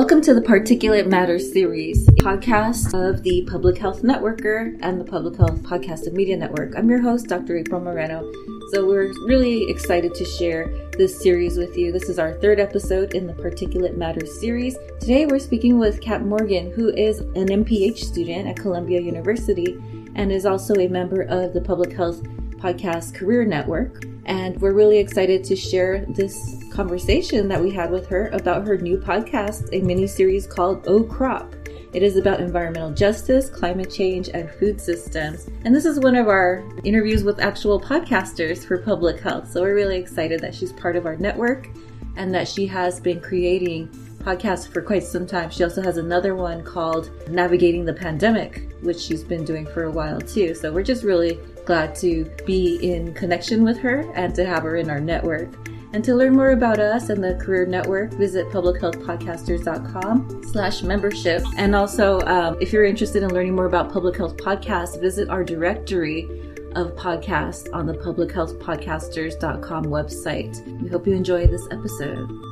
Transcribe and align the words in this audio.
Welcome 0.00 0.22
to 0.22 0.32
the 0.32 0.40
Particulate 0.40 1.08
Matters 1.08 1.52
series, 1.52 2.06
podcast 2.22 2.94
of 2.94 3.22
the 3.22 3.46
Public 3.50 3.76
Health 3.76 4.00
Networker 4.00 4.74
and 4.80 4.98
the 4.98 5.04
Public 5.04 5.36
Health 5.36 5.62
Podcast 5.62 6.06
and 6.06 6.14
Media 6.14 6.38
Network. 6.38 6.72
I'm 6.74 6.88
your 6.88 7.02
host, 7.02 7.26
Dr. 7.26 7.58
April 7.58 7.82
Moreno. 7.82 8.32
So 8.72 8.86
we're 8.86 9.12
really 9.26 9.68
excited 9.68 10.14
to 10.14 10.24
share 10.24 10.72
this 10.96 11.20
series 11.20 11.58
with 11.58 11.76
you. 11.76 11.92
This 11.92 12.08
is 12.08 12.18
our 12.18 12.32
third 12.32 12.60
episode 12.60 13.12
in 13.12 13.26
the 13.26 13.34
Particulate 13.34 13.98
Matters 13.98 14.40
series. 14.40 14.74
Today 15.00 15.26
we're 15.26 15.38
speaking 15.38 15.78
with 15.78 16.00
Kat 16.00 16.24
Morgan, 16.24 16.72
who 16.72 16.88
is 16.94 17.20
an 17.20 17.48
MPH 17.48 17.98
student 17.98 18.48
at 18.48 18.56
Columbia 18.56 19.02
University 19.02 19.78
and 20.14 20.32
is 20.32 20.46
also 20.46 20.72
a 20.76 20.88
member 20.88 21.24
of 21.24 21.52
the 21.52 21.60
Public 21.60 21.92
Health 21.92 22.22
Podcast 22.56 23.12
Career 23.14 23.44
Network. 23.44 24.06
And 24.30 24.60
we're 24.60 24.74
really 24.74 24.98
excited 24.98 25.42
to 25.42 25.56
share 25.56 26.06
this 26.06 26.62
conversation 26.70 27.48
that 27.48 27.60
we 27.60 27.72
had 27.72 27.90
with 27.90 28.06
her 28.10 28.28
about 28.28 28.64
her 28.64 28.78
new 28.78 28.96
podcast, 28.96 29.68
a 29.72 29.84
mini 29.84 30.06
series 30.06 30.46
called 30.46 30.84
Oh 30.86 31.02
Crop. 31.02 31.52
It 31.92 32.04
is 32.04 32.16
about 32.16 32.38
environmental 32.38 32.92
justice, 32.92 33.50
climate 33.50 33.90
change, 33.90 34.28
and 34.28 34.48
food 34.48 34.80
systems. 34.80 35.48
And 35.64 35.74
this 35.74 35.84
is 35.84 35.98
one 35.98 36.14
of 36.14 36.28
our 36.28 36.62
interviews 36.84 37.24
with 37.24 37.40
actual 37.40 37.80
podcasters 37.80 38.64
for 38.64 38.78
public 38.78 39.18
health. 39.18 39.50
So 39.50 39.62
we're 39.62 39.74
really 39.74 39.98
excited 39.98 40.38
that 40.42 40.54
she's 40.54 40.72
part 40.74 40.94
of 40.94 41.06
our 41.06 41.16
network 41.16 41.68
and 42.14 42.32
that 42.32 42.46
she 42.46 42.68
has 42.68 43.00
been 43.00 43.20
creating 43.20 43.88
podcasts 44.20 44.68
for 44.68 44.80
quite 44.80 45.02
some 45.02 45.26
time. 45.26 45.50
She 45.50 45.64
also 45.64 45.82
has 45.82 45.96
another 45.96 46.36
one 46.36 46.62
called 46.62 47.10
Navigating 47.28 47.84
the 47.84 47.94
Pandemic, 47.94 48.76
which 48.82 49.00
she's 49.00 49.24
been 49.24 49.44
doing 49.44 49.66
for 49.66 49.84
a 49.84 49.90
while 49.90 50.20
too. 50.20 50.54
So 50.54 50.72
we're 50.72 50.84
just 50.84 51.02
really 51.02 51.40
glad 51.64 51.94
to 51.96 52.24
be 52.46 52.76
in 52.92 53.14
connection 53.14 53.64
with 53.64 53.78
her 53.78 54.10
and 54.14 54.34
to 54.34 54.44
have 54.44 54.62
her 54.64 54.76
in 54.76 54.90
our 54.90 55.00
network. 55.00 55.48
And 55.92 56.04
to 56.04 56.14
learn 56.14 56.34
more 56.34 56.50
about 56.50 56.78
us 56.78 57.08
and 57.08 57.22
the 57.22 57.34
Career 57.34 57.66
Network, 57.66 58.12
visit 58.12 58.46
publichealthpodcasters.com 58.50 60.44
slash 60.52 60.82
membership. 60.82 61.42
And 61.56 61.74
also, 61.74 62.20
um, 62.20 62.56
if 62.60 62.72
you're 62.72 62.84
interested 62.84 63.24
in 63.24 63.34
learning 63.34 63.56
more 63.56 63.66
about 63.66 63.92
public 63.92 64.16
health 64.16 64.36
podcasts, 64.36 65.00
visit 65.00 65.28
our 65.28 65.42
directory 65.42 66.28
of 66.76 66.94
podcasts 66.94 67.66
on 67.72 67.86
the 67.86 67.94
publichealthpodcasters.com 67.94 69.84
website. 69.86 70.80
We 70.80 70.88
hope 70.88 71.08
you 71.08 71.14
enjoy 71.14 71.48
this 71.48 71.66
episode. 71.72 72.49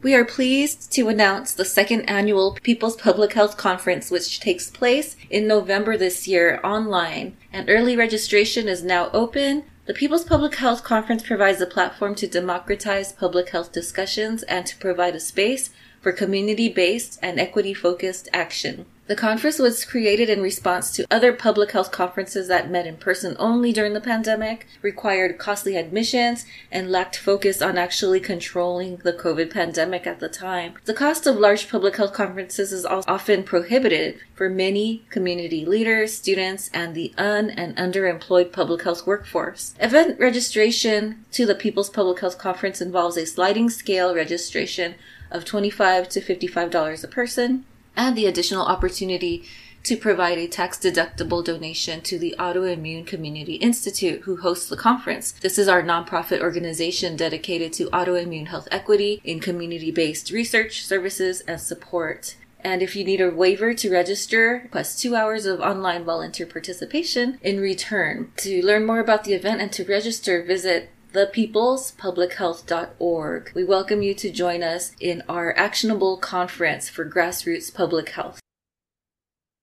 We 0.00 0.14
are 0.14 0.24
pleased 0.24 0.92
to 0.92 1.08
announce 1.08 1.52
the 1.52 1.64
second 1.64 2.02
annual 2.02 2.56
People's 2.62 2.94
Public 2.94 3.32
Health 3.32 3.56
Conference, 3.56 4.12
which 4.12 4.38
takes 4.38 4.70
place 4.70 5.16
in 5.28 5.48
November 5.48 5.96
this 5.96 6.28
year 6.28 6.60
online, 6.62 7.36
and 7.52 7.68
early 7.68 7.96
registration 7.96 8.68
is 8.68 8.84
now 8.84 9.10
open 9.12 9.64
the 9.86 9.94
People's 9.94 10.24
Public 10.24 10.54
Health 10.54 10.84
Conference 10.84 11.24
provides 11.24 11.60
a 11.60 11.66
platform 11.66 12.14
to 12.14 12.28
democratize 12.28 13.10
public 13.10 13.48
health 13.48 13.72
discussions 13.72 14.44
and 14.44 14.66
to 14.66 14.76
provide 14.76 15.16
a 15.16 15.20
space 15.20 15.70
for 16.00 16.12
community 16.12 16.68
based 16.68 17.18
and 17.20 17.40
equity 17.40 17.74
focused 17.74 18.28
action. 18.32 18.86
The 19.08 19.16
conference 19.16 19.58
was 19.58 19.86
created 19.86 20.28
in 20.28 20.42
response 20.42 20.90
to 20.92 21.06
other 21.10 21.32
public 21.32 21.72
health 21.72 21.90
conferences 21.90 22.46
that 22.48 22.70
met 22.70 22.86
in 22.86 22.98
person 22.98 23.36
only 23.38 23.72
during 23.72 23.94
the 23.94 24.02
pandemic, 24.02 24.66
required 24.82 25.38
costly 25.38 25.78
admissions, 25.78 26.44
and 26.70 26.92
lacked 26.92 27.16
focus 27.16 27.62
on 27.62 27.78
actually 27.78 28.20
controlling 28.20 28.98
the 28.98 29.14
COVID 29.14 29.50
pandemic 29.50 30.06
at 30.06 30.20
the 30.20 30.28
time. 30.28 30.74
The 30.84 30.92
cost 30.92 31.26
of 31.26 31.38
large 31.38 31.70
public 31.70 31.96
health 31.96 32.12
conferences 32.12 32.70
is 32.70 32.84
often 32.84 33.44
prohibitive 33.44 34.20
for 34.34 34.50
many 34.50 35.06
community 35.08 35.64
leaders, 35.64 36.14
students, 36.14 36.68
and 36.74 36.94
the 36.94 37.14
un 37.16 37.48
and 37.48 37.74
underemployed 37.78 38.52
public 38.52 38.82
health 38.82 39.06
workforce. 39.06 39.74
Event 39.80 40.20
registration 40.20 41.24
to 41.32 41.46
the 41.46 41.54
People's 41.54 41.88
Public 41.88 42.20
Health 42.20 42.36
Conference 42.36 42.82
involves 42.82 43.16
a 43.16 43.24
sliding 43.24 43.70
scale 43.70 44.14
registration 44.14 44.96
of 45.30 45.46
25 45.46 46.10
to 46.10 46.20
$55 46.20 47.04
a 47.04 47.08
person 47.08 47.64
and 47.98 48.16
the 48.16 48.24
additional 48.24 48.64
opportunity 48.64 49.44
to 49.82 49.96
provide 49.96 50.38
a 50.38 50.48
tax 50.48 50.78
deductible 50.78 51.44
donation 51.44 52.00
to 52.02 52.18
the 52.18 52.34
Autoimmune 52.38 53.06
Community 53.06 53.54
Institute, 53.54 54.22
who 54.22 54.36
hosts 54.36 54.68
the 54.68 54.76
conference. 54.76 55.32
This 55.32 55.58
is 55.58 55.68
our 55.68 55.82
nonprofit 55.82 56.40
organization 56.40 57.16
dedicated 57.16 57.72
to 57.74 57.90
autoimmune 57.90 58.48
health 58.48 58.68
equity 58.70 59.20
in 59.24 59.40
community 59.40 59.90
based 59.90 60.30
research, 60.30 60.84
services, 60.84 61.42
and 61.42 61.60
support. 61.60 62.36
And 62.60 62.82
if 62.82 62.96
you 62.96 63.04
need 63.04 63.20
a 63.20 63.30
waiver 63.30 63.72
to 63.74 63.90
register, 63.90 64.68
plus 64.72 65.00
two 65.00 65.14
hours 65.14 65.46
of 65.46 65.60
online 65.60 66.04
volunteer 66.04 66.46
participation 66.46 67.38
in 67.40 67.60
return. 67.60 68.32
To 68.38 68.64
learn 68.64 68.84
more 68.84 68.98
about 68.98 69.24
the 69.24 69.34
event 69.34 69.60
and 69.60 69.72
to 69.72 69.84
register, 69.84 70.42
visit 70.42 70.90
thepeoplespublichealth.org. 71.12 73.52
We 73.54 73.64
welcome 73.64 74.02
you 74.02 74.14
to 74.14 74.30
join 74.30 74.62
us 74.62 74.92
in 75.00 75.22
our 75.28 75.56
actionable 75.56 76.18
conference 76.18 76.88
for 76.88 77.04
grassroots 77.08 77.74
public 77.74 78.10
health. 78.10 78.40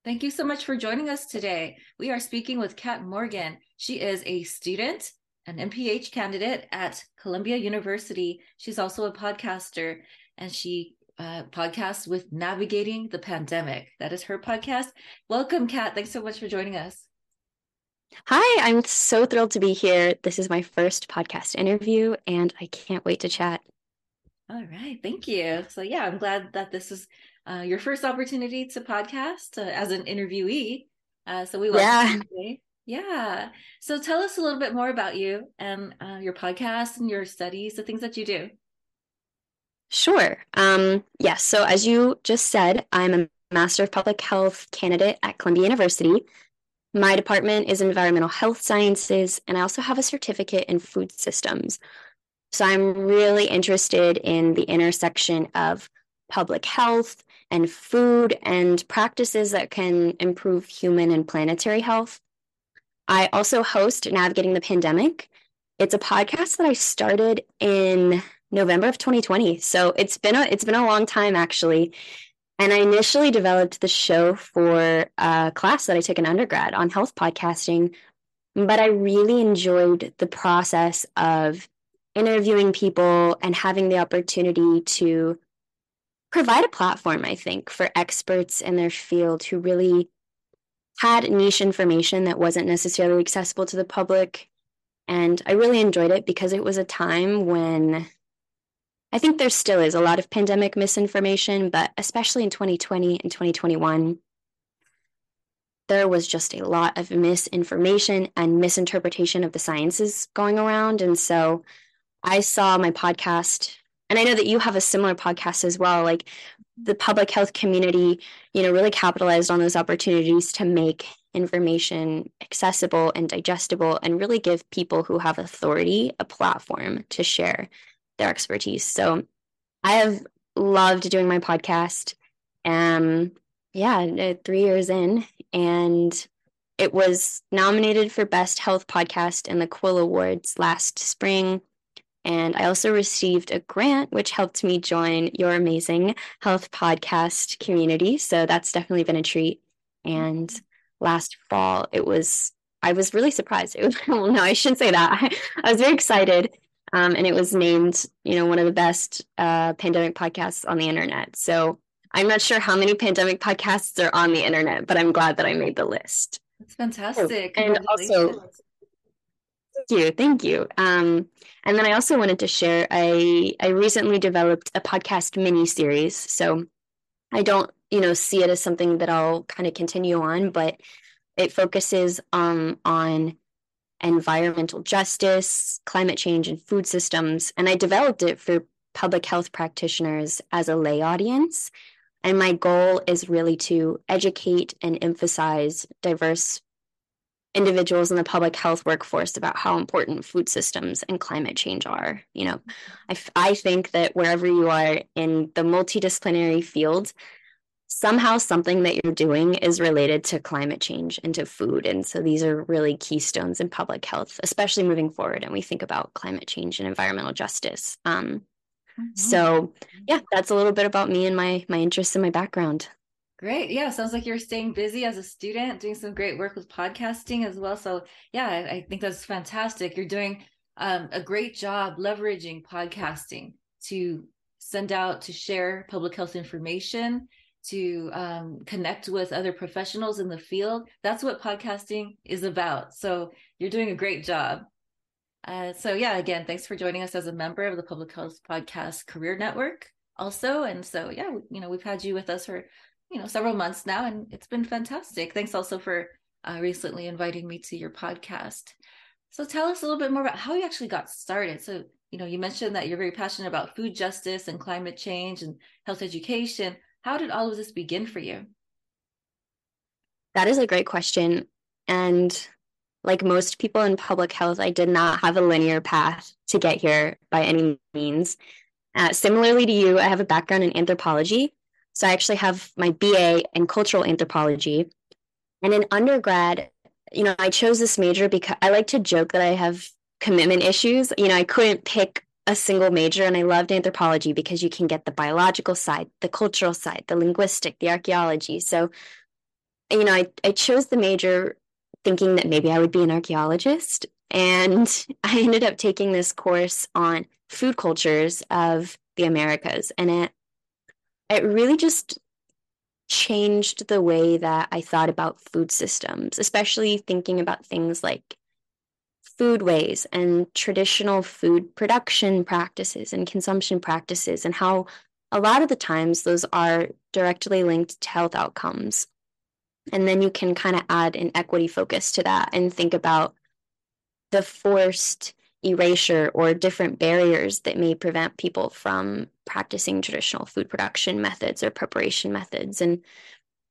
Thank 0.04 0.22
you 0.22 0.30
so 0.30 0.44
much 0.44 0.64
for 0.64 0.76
joining 0.76 1.08
us 1.08 1.26
today. 1.26 1.78
We 1.98 2.10
are 2.10 2.20
speaking 2.20 2.58
with 2.58 2.76
Kat 2.76 3.04
Morgan. 3.04 3.58
She 3.76 4.00
is 4.00 4.22
a 4.24 4.44
student, 4.44 5.10
an 5.46 5.58
MPH 5.58 6.12
candidate 6.12 6.68
at 6.70 7.04
Columbia 7.20 7.56
University. 7.56 8.40
She's 8.56 8.78
also 8.78 9.06
a 9.06 9.12
podcaster 9.12 9.98
and 10.38 10.52
she 10.52 10.94
uh, 11.18 11.44
podcasts 11.44 12.06
with 12.06 12.30
Navigating 12.30 13.08
the 13.10 13.18
Pandemic. 13.18 13.88
That 13.98 14.12
is 14.12 14.22
her 14.24 14.38
podcast. 14.38 14.88
Welcome, 15.28 15.66
Kat. 15.66 15.94
Thanks 15.94 16.10
so 16.10 16.22
much 16.22 16.38
for 16.38 16.46
joining 16.46 16.76
us. 16.76 17.06
Hi, 18.26 18.68
I'm 18.68 18.84
so 18.84 19.26
thrilled 19.26 19.52
to 19.52 19.60
be 19.60 19.72
here. 19.72 20.14
This 20.22 20.38
is 20.38 20.48
my 20.48 20.62
first 20.62 21.08
podcast 21.08 21.54
interview, 21.54 22.16
and 22.26 22.52
I 22.60 22.66
can't 22.66 23.04
wait 23.04 23.20
to 23.20 23.28
chat. 23.28 23.60
All 24.48 24.64
right, 24.64 24.98
thank 25.02 25.26
you. 25.28 25.64
So, 25.68 25.82
yeah, 25.82 26.04
I'm 26.04 26.18
glad 26.18 26.52
that 26.52 26.70
this 26.70 26.92
is 26.92 27.06
uh, 27.46 27.62
your 27.66 27.78
first 27.78 28.04
opportunity 28.04 28.66
to 28.68 28.80
podcast 28.80 29.58
uh, 29.58 29.70
as 29.70 29.90
an 29.90 30.04
interviewee. 30.04 30.86
Uh, 31.26 31.44
so, 31.44 31.58
we 31.58 31.70
welcome 31.70 32.22
yeah. 32.32 32.42
you. 32.42 32.56
Yeah. 32.86 33.48
So, 33.80 34.00
tell 34.00 34.20
us 34.20 34.38
a 34.38 34.40
little 34.40 34.60
bit 34.60 34.74
more 34.74 34.88
about 34.88 35.16
you 35.16 35.48
and 35.58 35.94
uh, 36.00 36.18
your 36.20 36.32
podcast 36.32 36.98
and 36.98 37.10
your 37.10 37.24
studies, 37.24 37.74
the 37.74 37.82
things 37.82 38.00
that 38.00 38.16
you 38.16 38.24
do. 38.24 38.50
Sure. 39.90 40.38
Um, 40.54 41.04
yes. 41.18 41.42
So, 41.42 41.64
as 41.64 41.86
you 41.86 42.18
just 42.24 42.46
said, 42.46 42.86
I'm 42.92 43.14
a 43.14 43.28
Master 43.52 43.84
of 43.84 43.92
Public 43.92 44.20
Health 44.20 44.68
candidate 44.72 45.18
at 45.22 45.38
Columbia 45.38 45.64
University. 45.64 46.24
My 46.96 47.14
department 47.14 47.68
is 47.68 47.82
environmental 47.82 48.30
health 48.30 48.62
sciences, 48.62 49.38
and 49.46 49.58
I 49.58 49.60
also 49.60 49.82
have 49.82 49.98
a 49.98 50.02
certificate 50.02 50.64
in 50.64 50.78
food 50.78 51.12
systems. 51.12 51.78
So 52.52 52.64
I'm 52.64 52.94
really 52.94 53.44
interested 53.44 54.16
in 54.16 54.54
the 54.54 54.62
intersection 54.62 55.48
of 55.54 55.90
public 56.30 56.64
health 56.64 57.22
and 57.50 57.70
food 57.70 58.38
and 58.42 58.82
practices 58.88 59.50
that 59.50 59.70
can 59.70 60.14
improve 60.20 60.64
human 60.64 61.10
and 61.10 61.28
planetary 61.28 61.80
health. 61.80 62.18
I 63.08 63.28
also 63.30 63.62
host 63.62 64.10
Navigating 64.10 64.54
the 64.54 64.62
Pandemic. 64.62 65.28
It's 65.78 65.92
a 65.92 65.98
podcast 65.98 66.56
that 66.56 66.66
I 66.66 66.72
started 66.72 67.44
in 67.60 68.22
November 68.50 68.88
of 68.88 68.96
2020. 68.96 69.58
So 69.58 69.92
it's 69.98 70.16
been 70.16 70.34
a 70.34 70.46
it's 70.50 70.64
been 70.64 70.74
a 70.74 70.86
long 70.86 71.04
time 71.04 71.36
actually. 71.36 71.92
And 72.58 72.72
I 72.72 72.78
initially 72.78 73.30
developed 73.30 73.80
the 73.80 73.88
show 73.88 74.34
for 74.34 75.06
a 75.18 75.52
class 75.54 75.86
that 75.86 75.96
I 75.96 76.00
took 76.00 76.18
in 76.18 76.26
undergrad 76.26 76.72
on 76.74 76.90
health 76.90 77.14
podcasting, 77.14 77.94
but 78.54 78.80
I 78.80 78.86
really 78.86 79.40
enjoyed 79.42 80.14
the 80.18 80.26
process 80.26 81.04
of 81.16 81.68
interviewing 82.14 82.72
people 82.72 83.36
and 83.42 83.54
having 83.54 83.90
the 83.90 83.98
opportunity 83.98 84.80
to 84.80 85.38
provide 86.32 86.64
a 86.64 86.68
platform, 86.68 87.24
I 87.24 87.34
think, 87.34 87.68
for 87.68 87.90
experts 87.94 88.62
in 88.62 88.76
their 88.76 88.90
field 88.90 89.44
who 89.44 89.58
really 89.58 90.08
had 90.98 91.30
niche 91.30 91.60
information 91.60 92.24
that 92.24 92.38
wasn't 92.38 92.66
necessarily 92.66 93.20
accessible 93.20 93.66
to 93.66 93.76
the 93.76 93.84
public. 93.84 94.48
And 95.06 95.42
I 95.46 95.52
really 95.52 95.80
enjoyed 95.80 96.10
it 96.10 96.24
because 96.24 96.54
it 96.54 96.64
was 96.64 96.78
a 96.78 96.84
time 96.84 97.44
when 97.44 98.06
I 99.16 99.18
think 99.18 99.38
there 99.38 99.48
still 99.48 99.80
is 99.80 99.94
a 99.94 100.00
lot 100.02 100.18
of 100.18 100.28
pandemic 100.28 100.76
misinformation, 100.76 101.70
but 101.70 101.90
especially 101.96 102.44
in 102.44 102.50
2020 102.50 103.18
and 103.22 103.32
2021, 103.32 104.18
there 105.88 106.06
was 106.06 106.28
just 106.28 106.52
a 106.52 106.68
lot 106.68 106.98
of 106.98 107.10
misinformation 107.10 108.28
and 108.36 108.60
misinterpretation 108.60 109.42
of 109.42 109.52
the 109.52 109.58
sciences 109.58 110.28
going 110.34 110.58
around. 110.58 111.00
And 111.00 111.18
so 111.18 111.64
I 112.22 112.40
saw 112.40 112.76
my 112.76 112.90
podcast, 112.90 113.74
and 114.10 114.18
I 114.18 114.24
know 114.24 114.34
that 114.34 114.44
you 114.44 114.58
have 114.58 114.76
a 114.76 114.82
similar 114.82 115.14
podcast 115.14 115.64
as 115.64 115.78
well. 115.78 116.02
Like 116.02 116.28
the 116.76 116.94
public 116.94 117.30
health 117.30 117.54
community, 117.54 118.20
you 118.52 118.62
know, 118.62 118.70
really 118.70 118.90
capitalized 118.90 119.50
on 119.50 119.60
those 119.60 119.76
opportunities 119.76 120.52
to 120.52 120.66
make 120.66 121.06
information 121.32 122.28
accessible 122.42 123.12
and 123.14 123.30
digestible 123.30 123.98
and 124.02 124.20
really 124.20 124.40
give 124.40 124.68
people 124.68 125.04
who 125.04 125.18
have 125.20 125.38
authority 125.38 126.12
a 126.20 126.26
platform 126.26 127.06
to 127.08 127.24
share 127.24 127.70
their 128.18 128.28
expertise. 128.28 128.84
So 128.84 129.24
I 129.84 129.92
have 129.94 130.26
loved 130.56 131.08
doing 131.10 131.28
my 131.28 131.38
podcast. 131.38 132.14
Um, 132.64 133.32
yeah, 133.72 133.98
uh, 133.98 134.34
three 134.44 134.62
years 134.62 134.88
in, 134.90 135.24
and 135.52 136.26
it 136.78 136.92
was 136.92 137.42
nominated 137.52 138.12
for 138.12 138.24
Best 138.24 138.58
Health 138.58 138.86
Podcast 138.86 139.48
in 139.48 139.58
the 139.58 139.66
Quill 139.66 139.98
Awards 139.98 140.58
last 140.58 140.98
spring. 140.98 141.60
And 142.24 142.56
I 142.56 142.64
also 142.64 142.92
received 142.92 143.52
a 143.52 143.60
grant, 143.60 144.12
which 144.12 144.32
helped 144.32 144.64
me 144.64 144.78
join 144.78 145.30
your 145.32 145.54
amazing 145.54 146.16
health 146.40 146.70
podcast 146.72 147.58
community. 147.60 148.18
So 148.18 148.46
that's 148.46 148.72
definitely 148.72 149.04
been 149.04 149.16
a 149.16 149.22
treat. 149.22 149.60
And 150.04 150.52
last 151.00 151.36
fall, 151.48 151.86
it 151.92 152.04
was, 152.04 152.52
I 152.82 152.92
was 152.92 153.14
really 153.14 153.30
surprised. 153.30 153.76
It 153.76 153.84
was, 153.84 153.96
well, 154.08 154.30
no, 154.32 154.42
I 154.42 154.54
shouldn't 154.54 154.78
say 154.78 154.90
that. 154.90 155.18
I, 155.22 155.30
I 155.64 155.72
was 155.72 155.80
very 155.80 155.94
excited. 155.94 156.50
Um, 156.92 157.16
and 157.16 157.26
it 157.26 157.34
was 157.34 157.54
named, 157.54 158.04
you 158.24 158.36
know, 158.36 158.46
one 158.46 158.58
of 158.58 158.66
the 158.66 158.72
best 158.72 159.26
uh, 159.38 159.72
pandemic 159.74 160.14
podcasts 160.14 160.64
on 160.68 160.78
the 160.78 160.88
internet. 160.88 161.36
So 161.36 161.78
I'm 162.12 162.28
not 162.28 162.40
sure 162.40 162.60
how 162.60 162.76
many 162.76 162.94
pandemic 162.94 163.40
podcasts 163.40 164.02
are 164.02 164.14
on 164.14 164.32
the 164.32 164.44
internet, 164.44 164.86
but 164.86 164.96
I'm 164.96 165.12
glad 165.12 165.36
that 165.38 165.46
I 165.46 165.54
made 165.54 165.76
the 165.76 165.84
list. 165.84 166.40
That's 166.60 166.74
fantastic. 166.74 167.54
Oh, 167.58 167.62
and 167.62 167.78
also, 167.88 168.50
Thank 169.88 170.00
you. 170.00 170.10
Thank 170.10 170.44
you. 170.44 170.66
Um, 170.78 171.28
and 171.64 171.76
then 171.76 171.86
I 171.86 171.92
also 171.92 172.18
wanted 172.18 172.38
to 172.40 172.48
share 172.48 172.86
I 172.90 173.54
I 173.60 173.68
recently 173.68 174.18
developed 174.18 174.70
a 174.74 174.80
podcast 174.80 175.40
mini 175.40 175.66
series. 175.66 176.16
So 176.16 176.64
I 177.32 177.42
don't, 177.42 177.70
you 177.90 178.00
know, 178.00 178.14
see 178.14 178.42
it 178.42 178.50
as 178.50 178.62
something 178.62 178.98
that 178.98 179.10
I'll 179.10 179.42
kind 179.44 179.66
of 179.66 179.74
continue 179.74 180.20
on, 180.22 180.50
but 180.50 180.80
it 181.36 181.52
focuses 181.52 182.20
um, 182.32 182.78
on 182.84 183.36
environmental 184.00 184.82
justice, 184.82 185.80
climate 185.86 186.18
change, 186.18 186.48
and 186.48 186.60
food 186.60 186.86
systems. 186.86 187.52
And 187.56 187.68
I 187.68 187.76
developed 187.76 188.22
it 188.22 188.40
for 188.40 188.64
public 188.94 189.26
health 189.26 189.52
practitioners 189.52 190.40
as 190.52 190.68
a 190.68 190.76
lay 190.76 191.02
audience. 191.02 191.70
And 192.24 192.38
my 192.38 192.52
goal 192.52 193.00
is 193.06 193.28
really 193.28 193.56
to 193.56 194.00
educate 194.08 194.74
and 194.82 194.98
emphasize 195.02 195.86
diverse 196.02 196.60
individuals 197.54 198.10
in 198.10 198.16
the 198.16 198.24
public 198.24 198.54
health 198.54 198.84
workforce 198.84 199.36
about 199.36 199.56
how 199.56 199.78
important 199.78 200.24
food 200.24 200.48
systems 200.48 201.02
and 201.04 201.18
climate 201.18 201.56
change 201.56 201.86
are. 201.86 202.22
You 202.34 202.44
know, 202.44 202.56
mm-hmm. 202.56 203.30
I, 203.36 203.50
I 203.50 203.54
think 203.54 203.92
that 203.92 204.14
wherever 204.14 204.46
you 204.46 204.68
are 204.68 205.00
in 205.14 205.50
the 205.54 205.62
multidisciplinary 205.62 206.62
field, 206.62 207.12
somehow 207.88 208.38
something 208.38 208.82
that 208.82 209.02
you're 209.02 209.14
doing 209.14 209.54
is 209.54 209.80
related 209.80 210.24
to 210.24 210.40
climate 210.40 210.80
change 210.80 211.20
and 211.22 211.34
to 211.34 211.46
food. 211.46 211.86
And 211.86 212.04
so 212.04 212.20
these 212.20 212.42
are 212.42 212.64
really 212.64 212.96
keystones 212.96 213.60
in 213.60 213.68
public 213.68 214.04
health, 214.04 214.40
especially 214.42 214.82
moving 214.82 215.10
forward. 215.10 215.44
And 215.44 215.52
we 215.52 215.62
think 215.62 215.82
about 215.82 216.14
climate 216.14 216.46
change 216.46 216.80
and 216.80 216.88
environmental 216.88 217.32
justice. 217.32 217.96
Um, 218.04 218.42
mm-hmm. 218.98 219.04
So 219.14 219.72
yeah, 220.08 220.20
that's 220.32 220.50
a 220.50 220.54
little 220.54 220.72
bit 220.72 220.86
about 220.86 221.10
me 221.10 221.26
and 221.26 221.36
my 221.36 221.64
my 221.68 221.78
interests 221.78 222.16
and 222.16 222.22
my 222.22 222.30
background. 222.30 222.88
Great. 223.38 223.70
Yeah. 223.70 223.90
Sounds 223.90 224.14
like 224.14 224.24
you're 224.24 224.38
staying 224.38 224.72
busy 224.72 225.04
as 225.04 225.18
a 225.18 225.22
student, 225.22 225.80
doing 225.80 225.94
some 225.94 226.14
great 226.14 226.38
work 226.38 226.56
with 226.56 226.70
podcasting 226.70 227.44
as 227.44 227.56
well. 227.58 227.76
So, 227.76 228.04
yeah, 228.32 228.48
I, 228.48 228.76
I 228.76 228.86
think 228.88 229.02
that's 229.02 229.26
fantastic. 229.26 229.94
You're 229.94 230.06
doing 230.06 230.42
um, 230.78 231.10
a 231.12 231.22
great 231.22 231.54
job 231.54 231.98
leveraging 231.98 232.64
podcasting 232.64 233.52
to 233.88 234.24
send 234.58 234.90
out, 234.90 235.22
to 235.22 235.34
share 235.34 235.86
public 235.90 236.14
health 236.14 236.34
information, 236.34 237.28
to 237.68 238.10
um, 238.12 238.60
connect 238.66 239.08
with 239.08 239.32
other 239.32 239.52
professionals 239.52 240.18
in 240.18 240.28
the 240.28 240.38
field. 240.38 240.88
That's 241.02 241.22
what 241.22 241.40
podcasting 241.40 242.16
is 242.24 242.42
about. 242.42 242.94
So, 242.94 243.32
you're 243.58 243.70
doing 243.70 243.90
a 243.90 243.94
great 243.94 244.24
job. 244.24 244.62
Uh, 245.46 245.72
so, 245.72 245.94
yeah, 245.94 246.16
again, 246.16 246.44
thanks 246.46 246.66
for 246.66 246.76
joining 246.76 247.02
us 247.02 247.14
as 247.14 247.26
a 247.26 247.32
member 247.32 247.66
of 247.66 247.76
the 247.76 247.82
Public 247.82 248.12
Health 248.12 248.40
Podcast 248.48 249.06
Career 249.06 249.36
Network 249.36 249.86
also. 250.16 250.64
And 250.64 250.84
so, 250.84 251.10
yeah, 251.10 251.30
you 251.50 251.60
know, 251.60 251.68
we've 251.68 251.82
had 251.82 252.02
you 252.04 252.14
with 252.14 252.30
us 252.30 252.46
for 252.46 252.64
you 253.10 253.20
know 253.20 253.26
several 253.26 253.54
months 253.54 253.86
now 253.86 254.06
and 254.06 254.26
it's 254.32 254.46
been 254.46 254.64
fantastic 254.64 255.32
thanks 255.32 255.54
also 255.54 255.78
for 255.78 256.08
uh, 256.44 256.58
recently 256.60 257.06
inviting 257.06 257.46
me 257.46 257.58
to 257.58 257.76
your 257.76 257.90
podcast 257.90 258.72
so 259.30 259.44
tell 259.44 259.66
us 259.68 259.82
a 259.82 259.86
little 259.86 259.98
bit 259.98 260.12
more 260.12 260.22
about 260.22 260.36
how 260.36 260.54
you 260.54 260.64
actually 260.64 260.88
got 260.88 261.10
started 261.10 261.60
so 261.60 261.84
you 262.10 262.18
know 262.18 262.24
you 262.26 262.38
mentioned 262.38 262.74
that 262.74 262.88
you're 262.88 262.98
very 262.98 263.10
passionate 263.10 263.48
about 263.48 263.76
food 263.76 263.94
justice 263.94 264.48
and 264.48 264.60
climate 264.60 264.96
change 264.96 265.42
and 265.42 265.56
health 265.84 266.02
education 266.02 266.76
how 267.06 267.16
did 267.16 267.30
all 267.30 267.50
of 267.50 267.56
this 267.56 267.72
begin 267.72 268.06
for 268.06 268.18
you 268.18 268.44
that 270.34 270.48
is 270.48 270.58
a 270.58 270.66
great 270.66 270.86
question 270.86 271.46
and 271.88 272.48
like 273.02 273.24
most 273.24 273.58
people 273.58 273.82
in 273.82 273.96
public 273.96 274.32
health 274.32 274.60
i 274.60 274.70
did 274.70 274.88
not 274.88 275.20
have 275.20 275.36
a 275.36 275.40
linear 275.40 275.80
path 275.80 276.34
to 276.48 276.58
get 276.58 276.76
here 276.76 277.16
by 277.30 277.42
any 277.42 277.78
means 277.94 278.36
uh, 278.94 279.12
similarly 279.12 279.64
to 279.64 279.72
you 279.72 279.98
i 279.98 280.02
have 280.02 280.20
a 280.20 280.24
background 280.24 280.62
in 280.62 280.76
anthropology 280.76 281.54
so 281.96 282.06
I 282.06 282.12
actually 282.12 282.36
have 282.36 282.70
my 282.76 282.90
BA 282.90 283.42
in 283.54 283.66
cultural 283.66 284.04
anthropology. 284.04 284.90
And 285.62 285.72
in 285.72 285.86
undergrad, 285.90 286.68
you 287.10 287.24
know, 287.24 287.34
I 287.38 287.48
chose 287.48 287.78
this 287.78 287.96
major 287.96 288.28
because 288.28 288.56
I 288.60 288.68
like 288.68 288.88
to 288.88 288.98
joke 288.98 289.32
that 289.32 289.40
I 289.40 289.54
have 289.54 289.88
commitment 290.20 290.62
issues. 290.62 291.10
You 291.16 291.28
know, 291.28 291.34
I 291.34 291.44
couldn't 291.44 291.86
pick 291.86 292.25
a 292.46 292.54
single 292.54 292.90
major 292.90 293.24
and 293.24 293.36
I 293.36 293.42
loved 293.42 293.72
anthropology 293.72 294.32
because 294.32 294.62
you 294.62 294.70
can 294.70 294.86
get 294.86 295.04
the 295.04 295.10
biological 295.10 295.74
side, 295.74 296.08
the 296.20 296.28
cultural 296.28 296.74
side, 296.74 297.04
the 297.08 297.16
linguistic, 297.16 297.78
the 297.78 297.90
archaeology. 297.90 298.60
So, 298.60 298.90
you 299.90 300.04
know, 300.04 300.12
I, 300.12 300.26
I 300.44 300.52
chose 300.52 300.86
the 300.86 300.96
major 300.96 301.56
thinking 302.04 302.36
that 302.36 302.48
maybe 302.48 302.70
I 302.70 302.78
would 302.78 302.92
be 302.92 303.02
an 303.02 303.10
archaeologist. 303.10 304.06
And 304.30 305.06
I 305.24 305.40
ended 305.40 305.64
up 305.64 305.76
taking 305.76 306.12
this 306.12 306.32
course 306.32 306.86
on 306.94 307.26
food 307.48 307.76
cultures 307.76 308.42
of 308.50 308.96
the 309.16 309.24
Americas. 309.24 309.92
And 309.98 310.10
it 310.10 310.32
it 311.28 311.42
really 311.42 311.76
just 311.76 312.18
changed 313.08 313.88
the 313.88 314.00
way 314.00 314.36
that 314.36 314.68
I 314.70 314.80
thought 314.80 315.08
about 315.08 315.40
food 315.40 315.72
systems, 315.72 316.38
especially 316.38 316.98
thinking 316.98 317.40
about 317.40 317.66
things 317.66 318.02
like 318.02 318.36
foodways 319.38 320.06
and 320.12 320.52
traditional 320.54 321.22
food 321.22 321.74
production 321.74 322.44
practices 322.44 323.12
and 323.12 323.26
consumption 323.26 323.80
practices, 323.80 324.44
and 324.44 324.54
how 324.54 324.86
a 325.32 325.40
lot 325.40 325.62
of 325.62 325.68
the 325.68 325.76
times 325.76 326.22
those 326.22 326.44
are 326.52 326.88
directly 327.12 327.64
linked 327.64 328.00
to 328.00 328.08
health 328.08 328.34
outcomes. 328.34 329.06
And 329.92 330.06
then 330.06 330.22
you 330.22 330.30
can 330.30 330.54
kind 330.54 330.76
of 330.76 330.82
add 330.88 331.16
an 331.16 331.30
equity 331.34 331.68
focus 331.68 332.12
to 332.12 332.22
that 332.24 332.50
and 332.52 332.72
think 332.72 332.94
about 332.94 333.34
the 334.32 334.42
forced 334.42 335.34
erasure 335.62 336.30
or 336.34 336.54
different 336.54 336.98
barriers 336.98 337.60
that 337.60 337.78
may 337.78 337.94
prevent 337.94 338.36
people 338.36 338.70
from 338.70 339.28
practicing 339.44 340.02
traditional 340.02 340.46
food 340.46 340.68
production 340.68 341.20
methods 341.20 341.62
or 341.62 341.70
preparation 341.70 342.32
methods. 342.32 342.80
And 342.80 343.02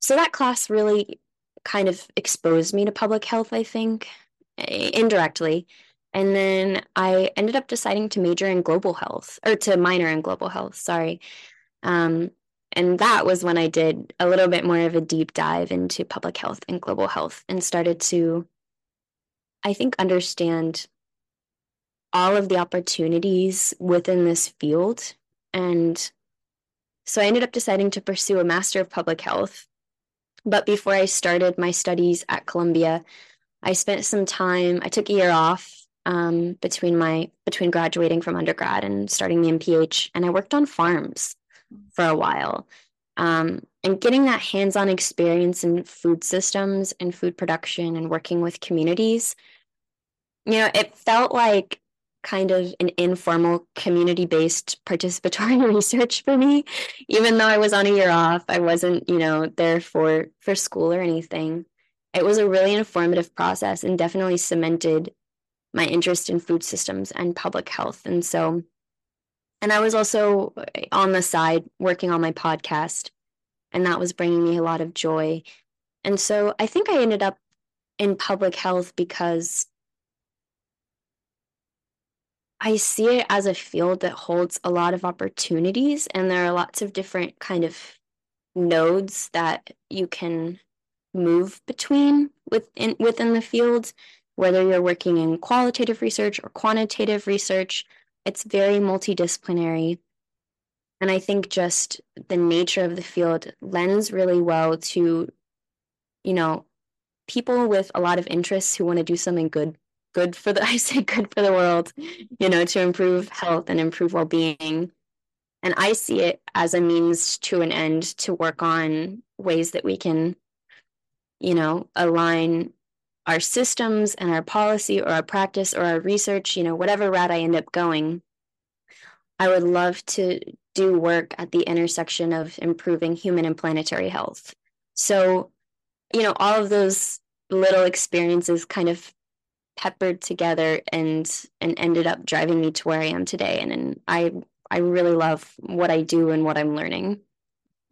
so 0.02 0.16
that 0.16 0.32
class 0.32 0.70
really 0.70 1.20
kind 1.64 1.88
of 1.88 2.06
exposed 2.16 2.74
me 2.74 2.86
to 2.86 2.92
public 2.92 3.26
health, 3.26 3.54
I 3.54 3.64
think, 3.64 4.08
indirectly. 4.58 5.68
And 6.14 6.36
then 6.36 6.84
I 6.96 7.32
ended 7.36 7.56
up 7.56 7.68
deciding 7.68 8.10
to 8.10 8.22
major 8.22 8.48
in 8.48 8.62
global 8.62 8.94
health 8.94 9.38
or 9.46 9.56
to 9.58 9.76
minor 9.76 10.08
in 10.08 10.22
global 10.22 10.48
health, 10.48 10.76
sorry. 10.76 11.20
Um, 11.84 12.32
and 12.72 13.00
that 13.00 13.26
was 13.26 13.44
when 13.44 13.58
I 13.58 13.68
did 13.68 14.14
a 14.20 14.28
little 14.28 14.48
bit 14.48 14.66
more 14.66 14.80
of 14.80 14.96
a 14.96 15.02
deep 15.02 15.34
dive 15.34 15.72
into 15.72 16.06
public 16.06 16.38
health 16.38 16.60
and 16.68 16.82
global 16.82 17.08
health 17.08 17.44
and 17.48 17.64
started 17.64 18.00
to, 18.02 18.48
I 19.64 19.74
think, 19.74 19.96
understand 20.00 20.88
all 22.14 22.38
of 22.38 22.50
the 22.50 22.58
opportunities 22.58 23.74
within 23.80 24.26
this 24.26 24.50
field. 24.60 25.16
And 25.54 26.12
so 27.06 27.22
I 27.22 27.26
ended 27.26 27.44
up 27.44 27.52
deciding 27.52 27.92
to 27.92 28.02
pursue 28.02 28.40
a 28.40 28.44
Master 28.44 28.82
of 28.82 28.90
Public 28.90 29.22
Health. 29.22 29.68
But 30.46 30.66
before 30.66 30.94
I 30.94 31.06
started 31.06 31.58
my 31.58 31.72
studies 31.72 32.24
at 32.30 32.46
Columbia, 32.46 33.04
I 33.66 33.74
spent 33.74 34.06
some 34.06 34.26
time, 34.26 34.80
I 34.84 34.90
took 34.90 35.10
a 35.10 35.14
year 35.14 35.32
off 35.32 35.86
um, 36.06 36.54
between 36.62 36.98
my 36.98 37.32
between 37.46 37.72
graduating 37.72 38.22
from 38.22 38.36
undergrad 38.36 38.84
and 38.84 39.10
starting 39.10 39.42
the 39.42 39.52
MPH, 39.52 40.12
and 40.14 40.26
I 40.26 40.30
worked 40.30 40.54
on 40.54 40.68
farms 40.68 41.36
for 41.94 42.06
a 42.06 42.16
while. 42.16 42.68
Um, 43.18 43.62
and 43.84 44.00
getting 44.00 44.26
that 44.26 44.42
hands-on 44.42 44.90
experience 44.90 45.64
in 45.64 45.84
food 45.84 46.24
systems 46.24 46.94
and 47.00 47.16
food 47.16 47.38
production 47.38 47.96
and 47.96 48.10
working 48.10 48.42
with 48.42 48.60
communities, 48.60 49.36
you 50.46 50.54
know, 50.54 50.70
it 50.74 50.96
felt 50.96 51.32
like 51.32 51.80
kind 52.24 52.52
of 52.52 52.74
an 52.80 52.90
informal 52.98 53.68
community 53.76 54.26
based 54.26 54.84
participatory 54.86 55.64
research 55.74 56.24
for 56.24 56.36
me 56.36 56.66
even 57.08 57.38
though 57.38 57.46
i 57.46 57.60
was 57.60 57.72
on 57.72 57.86
a 57.86 57.90
year 57.92 58.10
off 58.10 58.44
i 58.50 58.58
wasn't 58.58 59.08
you 59.08 59.20
know 59.20 59.46
there 59.46 59.80
for 59.80 60.26
for 60.40 60.56
school 60.56 60.92
or 60.92 61.02
anything 61.02 61.66
it 62.16 62.26
was 62.26 62.38
a 62.38 62.48
really 62.48 62.74
informative 62.74 63.36
process 63.36 63.84
and 63.84 63.98
definitely 63.98 64.38
cemented 64.38 65.14
my 65.74 65.86
interest 65.86 66.30
in 66.30 66.40
food 66.40 66.64
systems 66.64 67.12
and 67.12 67.36
public 67.36 67.68
health. 67.70 68.06
And 68.06 68.24
so 68.26 68.64
and 69.62 69.72
i 69.72 69.80
was 69.80 69.96
also 69.96 70.54
on 70.92 71.12
the 71.12 71.22
side 71.22 71.64
working 71.80 72.12
on 72.12 72.22
my 72.22 72.32
podcast 72.32 73.10
and 73.72 73.86
that 73.86 74.00
was 74.00 74.14
bringing 74.14 74.44
me 74.44 74.58
a 74.58 74.64
lot 74.64 74.82
of 74.82 74.94
joy. 74.94 75.42
And 76.04 76.20
so 76.20 76.54
i 76.60 76.68
think 76.68 76.90
i 76.90 77.02
ended 77.02 77.24
up 77.24 77.38
in 77.98 78.16
public 78.16 78.56
health 78.56 78.96
because 78.96 79.68
I 82.62 82.78
see 82.78 83.20
it 83.20 83.26
as 83.30 83.46
a 83.46 83.54
field 83.54 84.00
that 84.00 84.14
holds 84.14 84.60
a 84.64 84.72
lot 84.72 84.94
of 84.94 85.06
opportunities, 85.06 86.08
and 86.08 86.32
there 86.32 86.46
are 86.46 86.52
lots 86.52 86.82
of 86.82 86.94
different 86.94 87.38
kind 87.38 87.64
of 87.64 87.78
nodes 88.56 89.30
that 89.34 89.72
you 89.90 90.08
can 90.08 90.60
move 91.16 91.62
between 91.66 92.30
within 92.52 92.96
within 93.00 93.34
the 93.34 93.42
field, 93.42 93.94
whether 94.36 94.62
you're 94.62 94.82
working 94.82 95.18
in 95.18 95.38
qualitative 95.38 96.02
research 96.02 96.40
or 96.44 96.50
quantitative 96.50 97.28
research. 97.28 97.86
it's 98.26 98.44
very 98.44 98.80
multidisciplinary. 98.80 100.00
And 101.02 101.12
I 101.12 101.20
think 101.20 101.50
just 101.50 102.02
the 102.30 102.38
nature 102.38 102.84
of 102.84 102.96
the 102.96 103.04
field 103.04 103.54
lends 103.62 104.12
really 104.12 104.42
well 104.42 104.78
to, 104.78 105.30
you 106.24 106.34
know, 106.34 106.66
people 107.28 107.68
with 107.68 107.92
a 107.94 108.02
lot 108.02 108.20
of 108.20 108.28
interests 108.28 108.76
who 108.76 108.86
want 108.86 108.98
to 108.98 109.04
do 109.04 109.16
something 109.16 109.50
good, 109.50 109.78
good 110.14 110.36
for 110.36 110.54
the, 110.54 110.64
I 110.74 110.78
say 110.78 111.02
good 111.02 111.34
for 111.34 111.42
the 111.42 111.52
world, 111.52 111.94
you 112.40 112.50
know, 112.50 112.66
to 112.66 112.82
improve 112.82 113.30
health 113.30 113.70
and 113.70 113.80
improve 113.80 114.14
well 114.14 114.26
being. 114.26 114.92
And 115.64 115.74
I 115.78 115.94
see 115.94 116.22
it 116.22 116.42
as 116.54 116.74
a 116.74 116.82
means 116.82 117.38
to 117.40 117.62
an 117.62 117.72
end 117.72 118.04
to 118.20 118.34
work 118.34 118.62
on 118.62 119.24
ways 119.38 119.72
that 119.72 119.84
we 119.84 119.98
can, 119.98 120.36
you 121.40 121.54
know, 121.54 121.88
align 121.96 122.74
our 123.28 123.40
systems 123.40 124.14
and 124.16 124.30
our 124.30 124.42
policy 124.42 125.02
or 125.02 125.10
our 125.10 125.24
practice 125.24 125.74
or 125.74 125.84
our 125.84 126.00
research, 126.00 126.56
you 126.56 126.64
know, 126.64 126.76
whatever 126.76 127.10
route 127.10 127.32
I 127.32 127.40
end 127.40 127.56
up 127.56 127.72
going. 127.72 128.22
I 129.40 129.48
would 129.50 129.64
love 129.64 130.06
to 130.08 130.40
do 130.76 130.98
work 130.98 131.34
at 131.38 131.52
the 131.52 131.62
intersection 131.62 132.34
of 132.34 132.58
improving 132.62 133.16
human 133.16 133.46
and 133.46 133.58
planetary 133.58 134.10
health. 134.10 134.54
So, 134.94 135.52
you 136.14 136.24
know, 136.24 136.34
all 136.38 136.62
of 136.62 136.70
those 136.70 137.20
little 137.50 137.84
experiences 137.84 138.66
kind 138.66 138.90
of 138.90 139.14
peppered 139.78 140.22
together 140.22 140.82
and 140.92 141.30
and 141.60 141.74
ended 141.78 142.08
up 142.08 142.26
driving 142.26 142.62
me 142.62 142.72
to 142.72 142.88
where 142.88 143.02
I 143.02 143.06
am 143.06 143.26
today. 143.26 143.60
And, 143.60 143.72
and 143.72 144.00
I 144.08 144.32
I 144.72 144.78
really 144.78 145.12
love 145.12 145.54
what 145.60 145.92
I 145.92 146.02
do 146.02 146.30
and 146.30 146.44
what 146.44 146.58
I'm 146.58 146.76
learning. 146.76 147.20